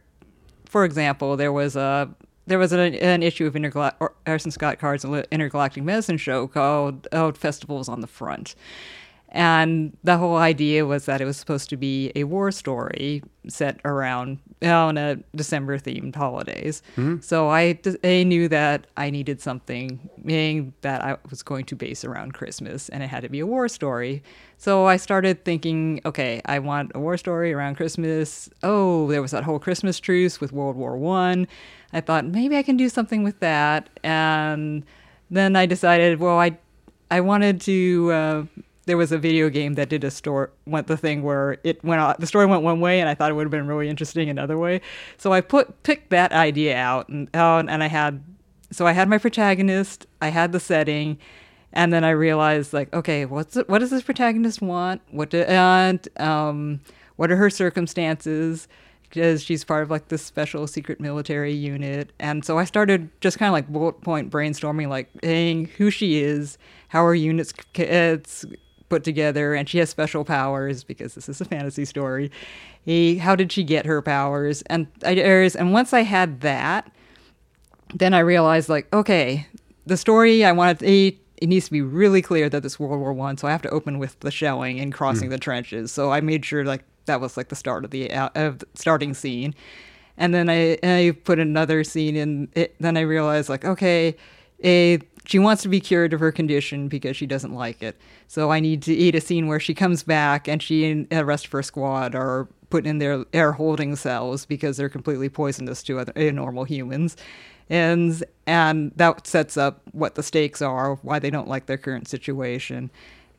for 0.65 0.85
example, 0.85 1.37
there 1.37 1.53
was 1.53 1.75
a 1.75 2.09
there 2.49 2.59
was 2.59 2.71
an, 2.71 2.95
an 2.95 3.21
issue 3.21 3.45
of 3.45 3.53
Intergal- 3.53 3.93
or 3.99 4.13
Orson 4.25 4.51
Scott 4.51 4.79
Card's 4.79 5.05
Intergalactic 5.05 5.83
Medicine 5.83 6.17
show 6.17 6.47
called 6.47 7.07
oh, 7.11 7.31
Festivals 7.31 7.87
on 7.87 8.01
the 8.01 8.07
Front. 8.07 8.55
And 9.31 9.95
the 10.03 10.17
whole 10.17 10.37
idea 10.37 10.87
was 10.87 11.05
that 11.05 11.21
it 11.21 11.25
was 11.25 11.37
supposed 11.37 11.69
to 11.69 11.77
be 11.77 12.11
a 12.15 12.23
war 12.23 12.51
story 12.51 13.21
set 13.47 13.79
around 13.85 14.39
on 14.63 14.97
a 14.97 15.17
December 15.35 15.77
themed 15.77 16.15
holidays. 16.15 16.81
Mm-hmm. 16.97 17.21
So 17.21 17.47
I, 17.47 17.79
I 18.03 18.23
knew 18.23 18.47
that 18.47 18.87
I 18.97 19.11
needed 19.11 19.39
something 19.39 20.09
meaning 20.23 20.73
that 20.81 21.03
I 21.03 21.17
was 21.29 21.43
going 21.43 21.65
to 21.65 21.75
base 21.75 22.03
around 22.03 22.33
Christmas, 22.33 22.89
and 22.89 23.03
it 23.03 23.07
had 23.07 23.21
to 23.21 23.29
be 23.29 23.39
a 23.39 23.45
war 23.45 23.67
story. 23.67 24.23
So 24.57 24.87
I 24.87 24.97
started 24.97 25.45
thinking, 25.45 26.01
okay, 26.05 26.41
I 26.45 26.57
want 26.57 26.91
a 26.95 26.99
war 26.99 27.15
story 27.15 27.53
around 27.53 27.75
Christmas. 27.75 28.49
Oh, 28.63 29.07
there 29.11 29.21
was 29.21 29.29
that 29.31 29.43
whole 29.43 29.59
Christmas 29.59 29.99
truce 29.99 30.41
with 30.41 30.51
World 30.51 30.75
War 30.75 30.97
One. 30.97 31.47
I. 31.93 31.99
I 31.99 32.01
thought 32.01 32.25
maybe 32.25 32.55
I 32.55 32.63
can 32.63 32.77
do 32.77 32.87
something 32.87 33.23
with 33.23 33.41
that, 33.41 33.89
and 34.05 34.85
then 35.29 35.57
I 35.57 35.65
decided, 35.65 36.21
well, 36.21 36.39
I 36.39 36.57
I 37.11 37.19
wanted 37.19 37.59
to. 37.61 38.11
Uh, 38.11 38.43
there 38.89 38.97
was 38.97 39.11
a 39.11 39.19
video 39.19 39.49
game 39.49 39.75
that 39.75 39.87
did 39.87 40.03
a 40.03 40.09
story 40.09 40.47
went 40.65 40.87
the 40.87 40.97
thing 40.97 41.21
where 41.21 41.59
it 41.63 41.83
went 41.83 42.19
the 42.19 42.25
story 42.25 42.47
went 42.47 42.63
one 42.63 42.79
way 42.79 42.99
and 42.99 43.07
I 43.07 43.13
thought 43.13 43.29
it 43.29 43.35
would 43.35 43.43
have 43.43 43.51
been 43.51 43.67
really 43.67 43.87
interesting 43.87 44.29
another 44.31 44.57
way. 44.57 44.81
So 45.17 45.31
I 45.31 45.41
put 45.41 45.83
picked 45.83 46.09
that 46.09 46.31
idea 46.31 46.75
out 46.75 47.07
and 47.07 47.29
and 47.33 47.83
I 47.83 47.87
had 47.87 48.23
so 48.71 48.87
I 48.87 48.93
had 48.93 49.07
my 49.07 49.19
protagonist, 49.19 50.07
I 50.21 50.29
had 50.29 50.53
the 50.53 50.59
setting, 50.59 51.19
and 51.71 51.93
then 51.93 52.03
I 52.03 52.09
realized 52.09 52.73
like 52.73 52.91
okay, 52.91 53.25
what's 53.25 53.55
it, 53.57 53.69
what 53.69 53.77
does 53.77 53.91
this 53.91 54.01
protagonist 54.01 54.59
want? 54.59 55.03
What 55.11 55.29
do, 55.29 55.41
and 55.43 56.07
um, 56.17 56.79
what 57.17 57.31
are 57.31 57.35
her 57.35 57.51
circumstances? 57.51 58.67
Because 59.03 59.43
she's 59.43 59.63
part 59.63 59.83
of 59.83 59.91
like 59.91 60.07
this 60.07 60.23
special 60.23 60.65
secret 60.65 60.99
military 60.99 61.53
unit, 61.53 62.11
and 62.19 62.43
so 62.43 62.57
I 62.57 62.65
started 62.65 63.09
just 63.21 63.37
kind 63.37 63.49
of 63.49 63.53
like 63.53 63.67
bullet 63.67 64.01
point 64.01 64.31
brainstorming, 64.31 64.87
like, 64.87 65.09
saying 65.23 65.65
who 65.77 65.91
she 65.91 66.21
is, 66.21 66.57
how 66.87 67.03
her 67.05 67.15
units 67.15 67.53
it's 67.75 68.45
put 68.89 69.03
together, 69.03 69.53
and 69.53 69.69
she 69.69 69.77
has 69.77 69.89
special 69.89 70.25
powers 70.25 70.83
because 70.83 71.15
this 71.15 71.29
is 71.29 71.39
a 71.39 71.45
fantasy 71.45 71.85
story. 71.85 72.31
He, 72.83 73.17
how 73.17 73.35
did 73.35 73.51
she 73.51 73.63
get 73.63 73.85
her 73.85 74.01
powers? 74.01 74.61
And 74.63 74.87
I, 75.05 75.11
and 75.13 75.71
once 75.71 75.93
I 75.93 76.01
had 76.01 76.41
that, 76.41 76.91
then 77.93 78.13
I 78.13 78.19
realized 78.19 78.69
like, 78.69 78.91
okay, 78.93 79.47
the 79.85 79.97
story 79.97 80.43
I 80.43 80.51
wanted. 80.51 80.79
To, 80.79 81.19
it 81.41 81.47
needs 81.47 81.65
to 81.65 81.71
be 81.71 81.81
really 81.81 82.21
clear 82.21 82.49
that 82.49 82.63
this 82.63 82.79
World 82.79 82.99
War 82.99 83.13
One. 83.13 83.37
So 83.37 83.47
I 83.47 83.51
have 83.51 83.61
to 83.63 83.69
open 83.69 83.97
with 83.97 84.19
the 84.19 84.31
shelling 84.31 84.79
and 84.79 84.93
crossing 84.93 85.29
mm. 85.29 85.31
the 85.31 85.37
trenches. 85.37 85.91
So 85.91 86.11
I 86.11 86.21
made 86.21 86.45
sure 86.45 86.65
like 86.65 86.83
that 87.05 87.21
was 87.21 87.37
like 87.37 87.49
the 87.49 87.55
start 87.55 87.85
of 87.85 87.91
the 87.91 88.11
uh, 88.11 88.29
of 88.35 88.59
the 88.59 88.67
starting 88.75 89.13
scene, 89.13 89.55
and 90.17 90.33
then 90.33 90.49
I 90.49 90.77
I 90.83 91.15
put 91.23 91.39
another 91.39 91.83
scene 91.83 92.15
in. 92.15 92.49
It, 92.53 92.75
then 92.79 92.97
I 92.97 93.01
realized 93.01 93.49
like 93.49 93.65
okay, 93.65 94.15
a 94.63 94.97
she 95.25 95.39
wants 95.39 95.61
to 95.63 95.69
be 95.69 95.79
cured 95.79 96.13
of 96.13 96.19
her 96.19 96.31
condition 96.31 96.87
because 96.87 97.15
she 97.15 97.25
doesn't 97.25 97.53
like 97.53 97.81
it. 97.81 97.99
So 98.27 98.51
I 98.51 98.59
need 98.59 98.81
to 98.83 98.93
eat 98.93 99.15
a 99.15 99.21
scene 99.21 99.47
where 99.47 99.59
she 99.59 99.73
comes 99.73 100.03
back 100.03 100.47
and 100.47 100.61
she 100.61 100.89
and 100.89 101.09
the 101.09 101.25
rest 101.25 101.45
of 101.45 101.51
her 101.51 101.63
squad 101.63 102.15
are 102.15 102.47
put 102.69 102.85
in 102.85 102.99
their 102.99 103.25
air 103.33 103.51
holding 103.53 103.95
cells 103.95 104.45
because 104.45 104.77
they're 104.77 104.89
completely 104.89 105.29
poisonous 105.29 105.83
to 105.83 105.99
other 105.99 106.13
uh, 106.15 106.31
normal 106.31 106.63
humans. 106.63 107.17
And 107.69 108.23
and 108.47 108.91
that 108.95 109.27
sets 109.27 109.57
up 109.57 109.81
what 109.91 110.15
the 110.15 110.23
stakes 110.23 110.61
are, 110.61 110.95
why 110.95 111.19
they 111.19 111.29
don't 111.29 111.47
like 111.47 111.67
their 111.67 111.77
current 111.77 112.07
situation. 112.07 112.89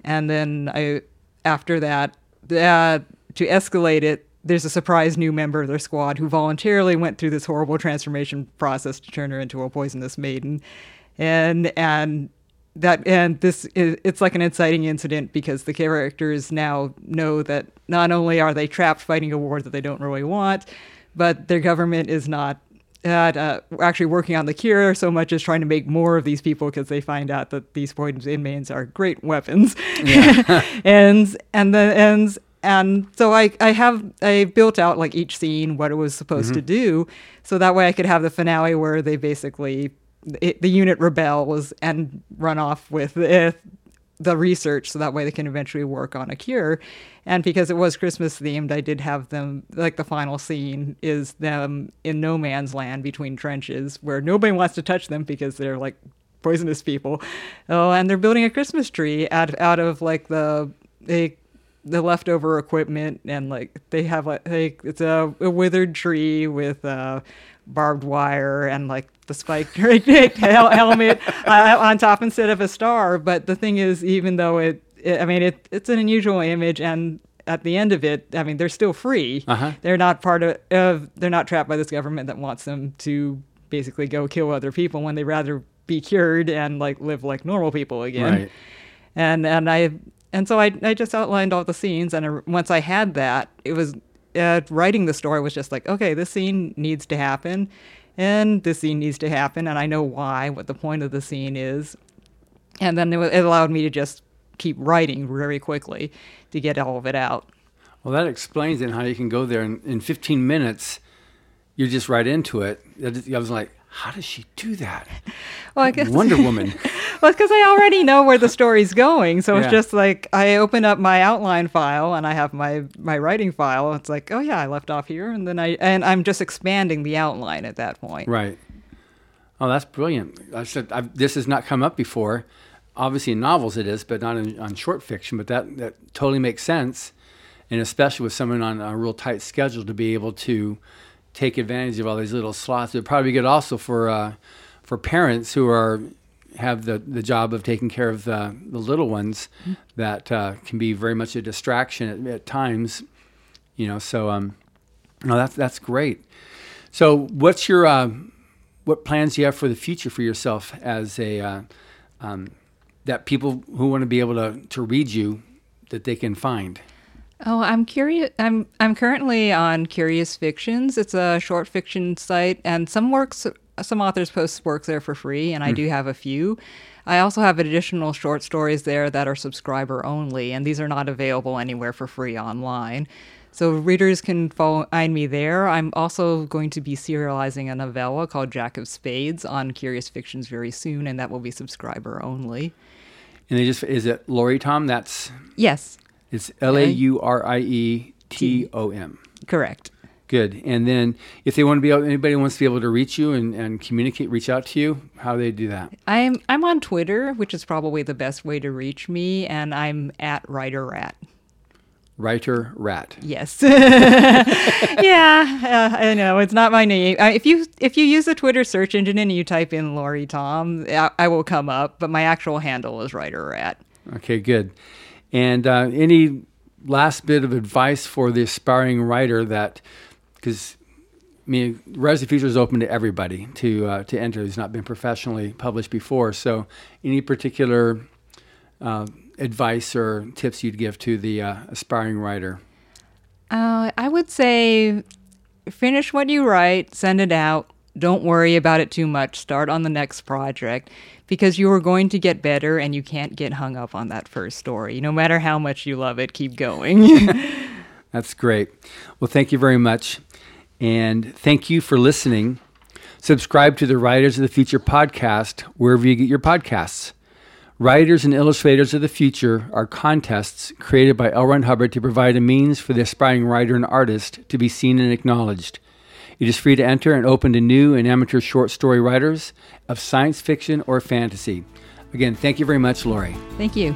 And 0.04 0.30
then 0.30 0.70
I 0.72 1.02
after 1.44 1.80
that, 1.80 2.16
uh, 2.44 3.00
to 3.34 3.46
escalate 3.46 4.02
it, 4.02 4.26
there's 4.44 4.64
a 4.64 4.70
surprise 4.70 5.18
new 5.18 5.32
member 5.32 5.62
of 5.62 5.68
their 5.68 5.78
squad 5.78 6.18
who 6.18 6.28
voluntarily 6.28 6.96
went 6.96 7.18
through 7.18 7.30
this 7.30 7.44
horrible 7.44 7.78
transformation 7.78 8.48
process 8.58 9.00
to 9.00 9.10
turn 9.10 9.30
her 9.30 9.40
into 9.40 9.62
a 9.62 9.70
poisonous 9.70 10.16
maiden 10.16 10.60
and 11.20 11.70
and 11.78 12.30
that 12.74 13.06
and 13.06 13.40
this 13.40 13.66
is, 13.74 13.96
it's 14.02 14.20
like 14.20 14.34
an 14.34 14.42
inciting 14.42 14.84
incident 14.84 15.32
because 15.32 15.64
the 15.64 15.72
characters 15.72 16.50
now 16.50 16.94
know 17.02 17.42
that 17.42 17.66
not 17.88 18.10
only 18.10 18.40
are 18.40 18.54
they 18.54 18.66
trapped 18.66 19.02
fighting 19.02 19.32
a 19.32 19.38
war 19.38 19.60
that 19.60 19.70
they 19.70 19.80
don't 19.80 20.00
really 20.00 20.24
want, 20.24 20.64
but 21.14 21.46
their 21.48 21.60
government 21.60 22.08
is 22.08 22.28
not 22.28 22.60
at, 23.04 23.36
uh, 23.36 23.60
actually 23.80 24.06
working 24.06 24.36
on 24.36 24.46
the 24.46 24.54
cure 24.54 24.94
so 24.94 25.10
much 25.10 25.32
as 25.32 25.42
trying 25.42 25.60
to 25.60 25.66
make 25.66 25.86
more 25.86 26.16
of 26.16 26.24
these 26.24 26.40
people 26.40 26.68
because 26.68 26.88
they 26.88 27.00
find 27.00 27.30
out 27.30 27.50
that 27.50 27.74
these 27.74 27.92
poisoned 27.92 28.26
inmates 28.26 28.70
are 28.70 28.86
great 28.86 29.22
weapons. 29.22 29.76
Yeah. 30.02 30.64
and 30.84 31.36
and 31.52 31.74
the 31.74 31.78
and 31.78 32.38
and 32.62 33.06
so 33.16 33.32
I, 33.32 33.52
I 33.60 33.72
have 33.72 34.04
I 34.22 34.44
built 34.44 34.78
out 34.78 34.96
like 34.96 35.14
each 35.14 35.36
scene 35.36 35.76
what 35.76 35.90
it 35.90 35.94
was 35.96 36.14
supposed 36.14 36.48
mm-hmm. 36.48 36.54
to 36.54 36.62
do, 36.62 37.06
so 37.42 37.58
that 37.58 37.74
way 37.74 37.88
I 37.88 37.92
could 37.92 38.06
have 38.06 38.22
the 38.22 38.30
finale 38.30 38.74
where 38.74 39.02
they 39.02 39.16
basically 39.16 39.90
it, 40.40 40.60
the 40.62 40.70
unit 40.70 40.98
rebels 40.98 41.72
and 41.80 42.22
run 42.36 42.58
off 42.58 42.90
with 42.90 43.14
the, 43.14 43.54
the 44.18 44.36
research 44.36 44.90
so 44.90 44.98
that 44.98 45.14
way 45.14 45.24
they 45.24 45.30
can 45.30 45.46
eventually 45.46 45.84
work 45.84 46.14
on 46.14 46.30
a 46.30 46.36
cure. 46.36 46.80
And 47.26 47.42
because 47.42 47.70
it 47.70 47.76
was 47.76 47.96
Christmas 47.96 48.38
themed, 48.40 48.70
I 48.70 48.80
did 48.80 49.00
have 49.00 49.28
them, 49.30 49.62
like 49.74 49.96
the 49.96 50.04
final 50.04 50.38
scene 50.38 50.96
is 51.02 51.32
them 51.34 51.90
in 52.04 52.20
no 52.20 52.36
man's 52.36 52.74
land 52.74 53.02
between 53.02 53.36
trenches 53.36 53.98
where 54.02 54.20
nobody 54.20 54.52
wants 54.52 54.74
to 54.74 54.82
touch 54.82 55.08
them 55.08 55.24
because 55.24 55.56
they're 55.56 55.78
like 55.78 55.96
poisonous 56.42 56.82
people. 56.82 57.22
Oh, 57.68 57.92
and 57.92 58.08
they're 58.08 58.16
building 58.16 58.44
a 58.44 58.50
Christmas 58.50 58.90
tree 58.90 59.28
out, 59.30 59.58
out 59.60 59.78
of 59.78 60.02
like 60.02 60.28
the, 60.28 60.70
they 61.00 61.36
the 61.84 62.02
leftover 62.02 62.58
equipment 62.58 63.20
and 63.24 63.48
like 63.48 63.80
they 63.88 64.02
have 64.02 64.26
like, 64.26 64.46
like 64.46 64.80
it's 64.84 65.00
a, 65.00 65.34
a 65.40 65.48
withered 65.48 65.94
tree 65.94 66.46
with 66.46 66.84
uh 66.84 67.20
barbed 67.74 68.04
wire 68.04 68.66
and 68.66 68.88
like 68.88 69.08
the 69.26 69.34
spiked 69.34 69.76
helmet 69.76 71.20
uh, 71.46 71.76
on 71.80 71.98
top 71.98 72.22
instead 72.22 72.50
of 72.50 72.60
a 72.60 72.68
star. 72.68 73.18
But 73.18 73.46
the 73.46 73.56
thing 73.56 73.78
is, 73.78 74.04
even 74.04 74.36
though 74.36 74.58
it, 74.58 74.82
it 74.96 75.20
I 75.20 75.24
mean, 75.24 75.42
it, 75.42 75.68
it's 75.70 75.88
an 75.88 75.98
unusual 75.98 76.40
image, 76.40 76.80
and 76.80 77.20
at 77.46 77.62
the 77.62 77.76
end 77.76 77.92
of 77.92 78.04
it, 78.04 78.26
I 78.34 78.42
mean, 78.42 78.56
they're 78.56 78.68
still 78.68 78.92
free. 78.92 79.44
Uh-huh. 79.48 79.72
They're 79.82 79.96
not 79.96 80.22
part 80.22 80.42
of, 80.42 80.58
of, 80.70 81.10
they're 81.16 81.30
not 81.30 81.48
trapped 81.48 81.68
by 81.68 81.76
this 81.76 81.90
government 81.90 82.26
that 82.26 82.38
wants 82.38 82.64
them 82.64 82.94
to 82.98 83.42
basically 83.70 84.06
go 84.06 84.28
kill 84.28 84.50
other 84.50 84.72
people 84.72 85.02
when 85.02 85.14
they 85.14 85.24
rather 85.24 85.62
be 85.86 86.00
cured 86.00 86.48
and 86.48 86.78
like 86.78 87.00
live 87.00 87.24
like 87.24 87.44
normal 87.44 87.72
people 87.72 88.02
again. 88.02 88.32
Right. 88.32 88.50
And 89.16 89.44
and 89.44 89.68
I 89.68 89.90
and 90.32 90.46
so 90.46 90.60
I 90.60 90.72
I 90.82 90.94
just 90.94 91.14
outlined 91.14 91.52
all 91.52 91.64
the 91.64 91.74
scenes, 91.74 92.14
and 92.14 92.26
I, 92.26 92.28
once 92.46 92.70
I 92.70 92.80
had 92.80 93.14
that, 93.14 93.48
it 93.64 93.72
was 93.72 93.94
uh, 94.36 94.60
writing 94.70 95.06
the 95.06 95.14
story 95.14 95.40
was 95.40 95.54
just 95.54 95.72
like, 95.72 95.88
okay, 95.88 96.14
this 96.14 96.30
scene 96.30 96.74
needs 96.76 97.06
to 97.06 97.16
happen, 97.16 97.68
and 98.16 98.62
this 98.62 98.80
scene 98.80 98.98
needs 98.98 99.18
to 99.18 99.28
happen, 99.28 99.66
and 99.66 99.78
I 99.78 99.86
know 99.86 100.02
why, 100.02 100.50
what 100.50 100.66
the 100.66 100.74
point 100.74 101.02
of 101.02 101.10
the 101.10 101.20
scene 101.20 101.56
is, 101.56 101.96
and 102.80 102.96
then 102.96 103.12
it, 103.12 103.18
it 103.18 103.44
allowed 103.44 103.70
me 103.70 103.82
to 103.82 103.90
just 103.90 104.22
keep 104.58 104.76
writing 104.78 105.26
very 105.26 105.58
quickly 105.58 106.12
to 106.50 106.60
get 106.60 106.78
all 106.78 106.96
of 106.96 107.06
it 107.06 107.14
out. 107.14 107.48
Well, 108.04 108.12
that 108.14 108.26
explains 108.26 108.80
then 108.80 108.90
how 108.90 109.02
you 109.02 109.14
can 109.14 109.28
go 109.28 109.44
there 109.44 109.62
and 109.62 109.82
in 109.84 110.00
15 110.00 110.46
minutes, 110.46 111.00
you're 111.76 111.88
just 111.88 112.08
right 112.08 112.26
into 112.26 112.62
it. 112.62 112.82
I 113.02 113.38
was 113.38 113.50
like, 113.50 113.70
how 113.90 114.12
does 114.12 114.24
she 114.24 114.46
do 114.56 114.76
that? 114.76 115.06
Well, 115.76 115.84
I 115.84 115.92
guess 115.92 116.08
Wonder 116.08 116.36
Woman. 116.42 116.74
well, 117.22 117.30
because 117.30 117.50
I 117.50 117.64
already 117.68 118.02
know 118.02 118.24
where 118.24 118.38
the 118.38 118.48
story's 118.48 118.92
going, 118.92 119.40
so 119.40 119.54
yeah. 119.54 119.62
it's 119.62 119.70
just 119.70 119.92
like 119.92 120.26
I 120.32 120.56
open 120.56 120.84
up 120.84 120.98
my 120.98 121.22
outline 121.22 121.68
file 121.68 122.14
and 122.14 122.26
I 122.26 122.32
have 122.32 122.52
my 122.52 122.86
my 122.98 123.16
writing 123.16 123.52
file. 123.52 123.94
It's 123.94 124.08
like, 124.08 124.32
oh 124.32 124.40
yeah, 124.40 124.58
I 124.58 124.66
left 124.66 124.90
off 124.90 125.06
here, 125.06 125.30
and 125.30 125.46
then 125.46 125.60
I 125.60 125.74
and 125.80 126.04
I'm 126.04 126.24
just 126.24 126.40
expanding 126.40 127.04
the 127.04 127.16
outline 127.16 127.64
at 127.64 127.76
that 127.76 128.00
point. 128.00 128.26
Right. 128.26 128.58
Oh, 129.60 129.68
that's 129.68 129.84
brilliant. 129.84 130.40
I 130.52 130.64
said 130.64 130.90
I've, 130.90 131.16
this 131.16 131.36
has 131.36 131.46
not 131.46 131.66
come 131.66 131.84
up 131.84 131.96
before. 131.96 132.46
Obviously, 132.96 133.32
in 133.32 133.40
novels 133.40 133.76
it 133.76 133.86
is, 133.86 134.02
but 134.02 134.20
not 134.20 134.36
in, 134.36 134.58
on 134.58 134.74
short 134.74 135.00
fiction. 135.04 135.38
But 135.38 135.46
that 135.46 135.76
that 135.76 136.14
totally 136.14 136.40
makes 136.40 136.64
sense, 136.64 137.12
and 137.70 137.80
especially 137.80 138.24
with 138.24 138.32
someone 138.32 138.60
on 138.60 138.80
a 138.80 138.96
real 138.96 139.14
tight 139.14 139.40
schedule 139.40 139.84
to 139.84 139.94
be 139.94 140.14
able 140.14 140.32
to 140.32 140.78
take 141.34 141.58
advantage 141.58 141.98
of 141.98 142.06
all 142.06 142.16
these 142.16 142.32
little 142.32 142.52
slots. 142.52 142.94
It'd 142.94 143.04
probably 143.04 143.30
be 143.30 143.32
good 143.32 143.44
also 143.44 143.76
for 143.76 144.08
uh, 144.08 144.34
for 144.82 144.98
parents 144.98 145.54
who 145.54 145.68
are 145.68 146.00
have 146.56 146.84
the, 146.84 146.98
the 146.98 147.22
job 147.22 147.54
of 147.54 147.62
taking 147.62 147.88
care 147.88 148.08
of 148.08 148.24
the, 148.24 148.56
the 148.66 148.78
little 148.78 149.08
ones 149.08 149.48
mm-hmm. 149.62 149.74
that 149.96 150.32
uh, 150.32 150.54
can 150.64 150.78
be 150.78 150.92
very 150.92 151.14
much 151.14 151.36
a 151.36 151.42
distraction 151.42 152.26
at, 152.26 152.32
at 152.32 152.46
times. 152.46 153.02
You 153.76 153.86
know, 153.86 153.98
so 153.98 154.30
um, 154.30 154.56
no, 155.24 155.36
that's 155.36 155.54
that's 155.54 155.78
great. 155.78 156.24
So, 156.90 157.28
what's 157.28 157.68
your 157.68 157.86
uh, 157.86 158.10
what 158.84 159.04
plans 159.04 159.34
do 159.34 159.42
you 159.42 159.46
have 159.46 159.54
for 159.54 159.68
the 159.68 159.76
future 159.76 160.10
for 160.10 160.22
yourself 160.22 160.74
as 160.82 161.18
a 161.18 161.40
uh, 161.40 161.62
um, 162.20 162.48
that 163.04 163.26
people 163.26 163.62
who 163.76 163.88
want 163.88 164.02
to 164.02 164.06
be 164.06 164.20
able 164.20 164.34
to 164.34 164.60
to 164.66 164.82
read 164.82 165.08
you 165.08 165.42
that 165.90 166.04
they 166.04 166.16
can 166.16 166.34
find? 166.34 166.80
Oh, 167.46 167.62
I'm 167.62 167.84
curious. 167.84 168.30
I'm 168.38 168.66
I'm 168.80 168.94
currently 168.94 169.52
on 169.52 169.86
Curious 169.86 170.36
Fictions. 170.36 170.98
It's 170.98 171.14
a 171.14 171.40
short 171.40 171.68
fiction 171.68 172.16
site, 172.16 172.60
and 172.64 172.88
some 172.88 173.10
works, 173.10 173.46
some 173.80 174.00
authors 174.00 174.30
post 174.30 174.64
works 174.64 174.86
there 174.86 175.00
for 175.00 175.14
free, 175.14 175.54
and 175.54 175.64
I 175.64 175.72
mm. 175.72 175.76
do 175.76 175.88
have 175.88 176.06
a 176.06 176.14
few. 176.14 176.58
I 177.06 177.18
also 177.20 177.40
have 177.40 177.58
additional 177.58 178.12
short 178.12 178.42
stories 178.42 178.82
there 178.82 179.08
that 179.08 179.26
are 179.26 179.34
subscriber 179.34 180.04
only, 180.04 180.52
and 180.52 180.66
these 180.66 180.80
are 180.80 180.88
not 180.88 181.08
available 181.08 181.58
anywhere 181.58 181.94
for 181.94 182.06
free 182.06 182.38
online. 182.38 183.08
So 183.52 183.70
readers 183.72 184.20
can 184.20 184.50
find 184.50 185.12
me 185.12 185.26
there. 185.26 185.66
I'm 185.66 185.90
also 185.94 186.44
going 186.46 186.70
to 186.70 186.80
be 186.80 186.94
serializing 186.94 187.70
a 187.70 187.74
novella 187.74 188.26
called 188.26 188.50
Jack 188.52 188.76
of 188.76 188.86
Spades 188.86 189.44
on 189.44 189.72
Curious 189.72 190.08
Fictions 190.08 190.46
very 190.46 190.70
soon, 190.70 191.06
and 191.06 191.18
that 191.18 191.30
will 191.30 191.40
be 191.40 191.50
subscriber 191.50 192.22
only. 192.22 192.72
And 193.48 193.58
they 193.58 193.64
just 193.64 193.82
is 193.82 194.06
it 194.06 194.28
Laurie 194.28 194.58
Tom? 194.58 194.86
That's 194.86 195.32
yes. 195.56 195.98
It's 196.30 196.50
L 196.60 196.76
A 196.76 196.84
U 196.84 197.20
R 197.20 197.46
I 197.46 197.58
E 197.58 198.14
T 198.28 198.68
O 198.72 198.90
M. 198.90 199.18
Correct. 199.46 199.90
Good. 200.30 200.62
And 200.64 200.86
then 200.86 201.16
if 201.44 201.56
they 201.56 201.64
want 201.64 201.78
to 201.78 201.80
be 201.80 201.90
able, 201.90 202.04
anybody 202.04 202.36
wants 202.36 202.54
to 202.54 202.60
be 202.60 202.64
able 202.64 202.80
to 202.80 202.88
reach 202.88 203.18
you 203.18 203.32
and, 203.32 203.52
and 203.52 203.80
communicate, 203.80 204.30
reach 204.30 204.48
out 204.48 204.64
to 204.66 204.78
you, 204.78 205.02
how 205.16 205.34
do 205.34 205.42
they 205.42 205.50
do 205.50 205.66
that? 205.66 205.92
I'm 206.06 206.36
I'm 206.48 206.64
on 206.64 206.80
Twitter, 206.80 207.32
which 207.32 207.52
is 207.52 207.64
probably 207.64 208.04
the 208.04 208.14
best 208.14 208.44
way 208.44 208.60
to 208.60 208.70
reach 208.70 209.08
me, 209.08 209.48
and 209.48 209.74
I'm 209.74 210.12
at 210.20 210.48
Writer 210.48 210.86
Rat. 210.86 211.16
Writer 212.16 212.72
Rat. 212.76 213.16
Yes. 213.22 213.60
yeah, 213.62 214.44
uh, 215.64 215.96
I 215.96 216.14
know 216.14 216.38
it's 216.38 216.52
not 216.52 216.70
my 216.70 216.84
name. 216.84 217.16
Uh, 217.18 217.32
if 217.34 217.44
you 217.44 217.66
if 217.80 217.96
you 217.96 218.04
use 218.04 218.26
the 218.26 218.36
Twitter 218.36 218.62
search 218.62 218.94
engine 218.94 219.18
and 219.18 219.32
you 219.32 219.42
type 219.42 219.72
in 219.72 219.96
Laurie 219.96 220.26
Tom, 220.26 220.86
I, 220.88 221.10
I 221.18 221.26
will 221.26 221.42
come 221.42 221.68
up. 221.68 221.98
But 221.98 222.10
my 222.10 222.22
actual 222.22 222.60
handle 222.60 223.02
is 223.02 223.12
Writer 223.12 223.46
Rat. 223.46 223.80
Okay, 224.14 224.38
good. 224.38 224.70
And 225.32 225.66
uh, 225.66 225.90
any 225.92 226.42
last 226.84 227.26
bit 227.26 227.44
of 227.44 227.52
advice 227.52 228.06
for 228.06 228.30
the 228.30 228.42
aspiring 228.42 229.02
writer 229.02 229.44
that 229.44 229.80
because 230.34 230.76
I 231.46 231.50
mean, 231.50 231.82
of 231.86 232.20
the 232.20 232.26
Future 232.26 232.46
is 232.46 232.56
open 232.56 232.80
to 232.80 232.90
everybody 232.90 233.48
to 233.54 233.86
uh, 233.86 234.02
to 234.04 234.20
enter 234.20 234.40
who's 234.40 234.56
not 234.56 234.72
been 234.72 234.84
professionally 234.84 235.52
published 235.52 235.90
before. 235.90 236.32
So, 236.32 236.66
any 237.02 237.20
particular 237.20 238.00
uh, 238.80 239.06
advice 239.38 239.96
or 239.96 240.26
tips 240.34 240.62
you'd 240.62 240.78
give 240.78 240.98
to 241.00 241.18
the 241.18 241.42
uh, 241.42 241.56
aspiring 241.68 242.18
writer? 242.18 242.60
Uh, 243.50 243.90
I 243.98 244.08
would 244.08 244.30
say 244.30 245.02
finish 245.68 246.12
what 246.12 246.28
you 246.28 246.44
write, 246.44 246.94
send 246.94 247.20
it 247.20 247.32
out. 247.32 247.70
Don't 247.98 248.22
worry 248.22 248.54
about 248.54 248.80
it 248.80 248.92
too 248.92 249.08
much. 249.08 249.38
Start 249.38 249.68
on 249.68 249.82
the 249.82 249.90
next 249.90 250.20
project 250.20 250.88
because 251.30 251.60
you 251.60 251.70
are 251.70 251.80
going 251.80 252.08
to 252.08 252.18
get 252.18 252.42
better 252.42 252.78
and 252.78 252.92
you 252.92 253.04
can't 253.04 253.36
get 253.36 253.54
hung 253.54 253.76
up 253.76 253.94
on 253.94 254.08
that 254.08 254.26
first 254.26 254.58
story. 254.58 255.00
No 255.00 255.12
matter 255.12 255.38
how 255.38 255.60
much 255.60 255.86
you 255.86 255.94
love 255.94 256.18
it, 256.18 256.32
keep 256.32 256.56
going. 256.56 257.06
That's 258.12 258.34
great. 258.34 258.68
Well, 259.20 259.28
thank 259.28 259.52
you 259.52 259.58
very 259.58 259.78
much. 259.78 260.18
And 260.80 261.32
thank 261.36 261.70
you 261.70 261.80
for 261.80 261.96
listening. 261.96 262.58
Subscribe 263.18 263.76
to 263.76 263.86
the 263.86 263.96
Writers 263.96 264.38
of 264.38 264.42
the 264.42 264.48
Future 264.48 264.80
podcast 264.80 265.60
wherever 265.76 266.04
you 266.04 266.16
get 266.16 266.28
your 266.28 266.40
podcasts. 266.40 267.12
Writers 267.78 268.24
and 268.24 268.34
Illustrators 268.34 268.92
of 268.92 269.00
the 269.00 269.08
Future 269.08 269.70
are 269.72 269.86
contests 269.86 270.72
created 270.80 271.16
by 271.16 271.30
L. 271.30 271.46
Ron 271.46 271.62
Hubbard 271.62 271.92
to 271.92 272.00
provide 272.00 272.34
a 272.34 272.40
means 272.40 272.80
for 272.80 272.92
the 272.92 273.02
aspiring 273.02 273.44
writer 273.44 273.76
and 273.76 273.86
artist 273.86 274.40
to 274.48 274.58
be 274.58 274.68
seen 274.68 274.98
and 274.98 275.12
acknowledged. 275.12 275.78
It 276.40 276.48
is 276.48 276.56
free 276.56 276.74
to 276.74 276.82
enter 276.82 277.12
and 277.12 277.26
open 277.26 277.52
to 277.52 277.60
new 277.60 277.94
and 277.94 278.08
amateur 278.08 278.40
short 278.40 278.70
story 278.70 279.00
writers 279.00 279.52
of 279.88 280.00
science 280.00 280.40
fiction 280.40 280.82
or 280.86 281.00
fantasy. 281.00 281.64
Again, 282.14 282.34
thank 282.34 282.58
you 282.58 282.66
very 282.66 282.78
much, 282.78 283.06
Laurie. 283.06 283.36
Thank 283.58 283.76
you. 283.76 283.94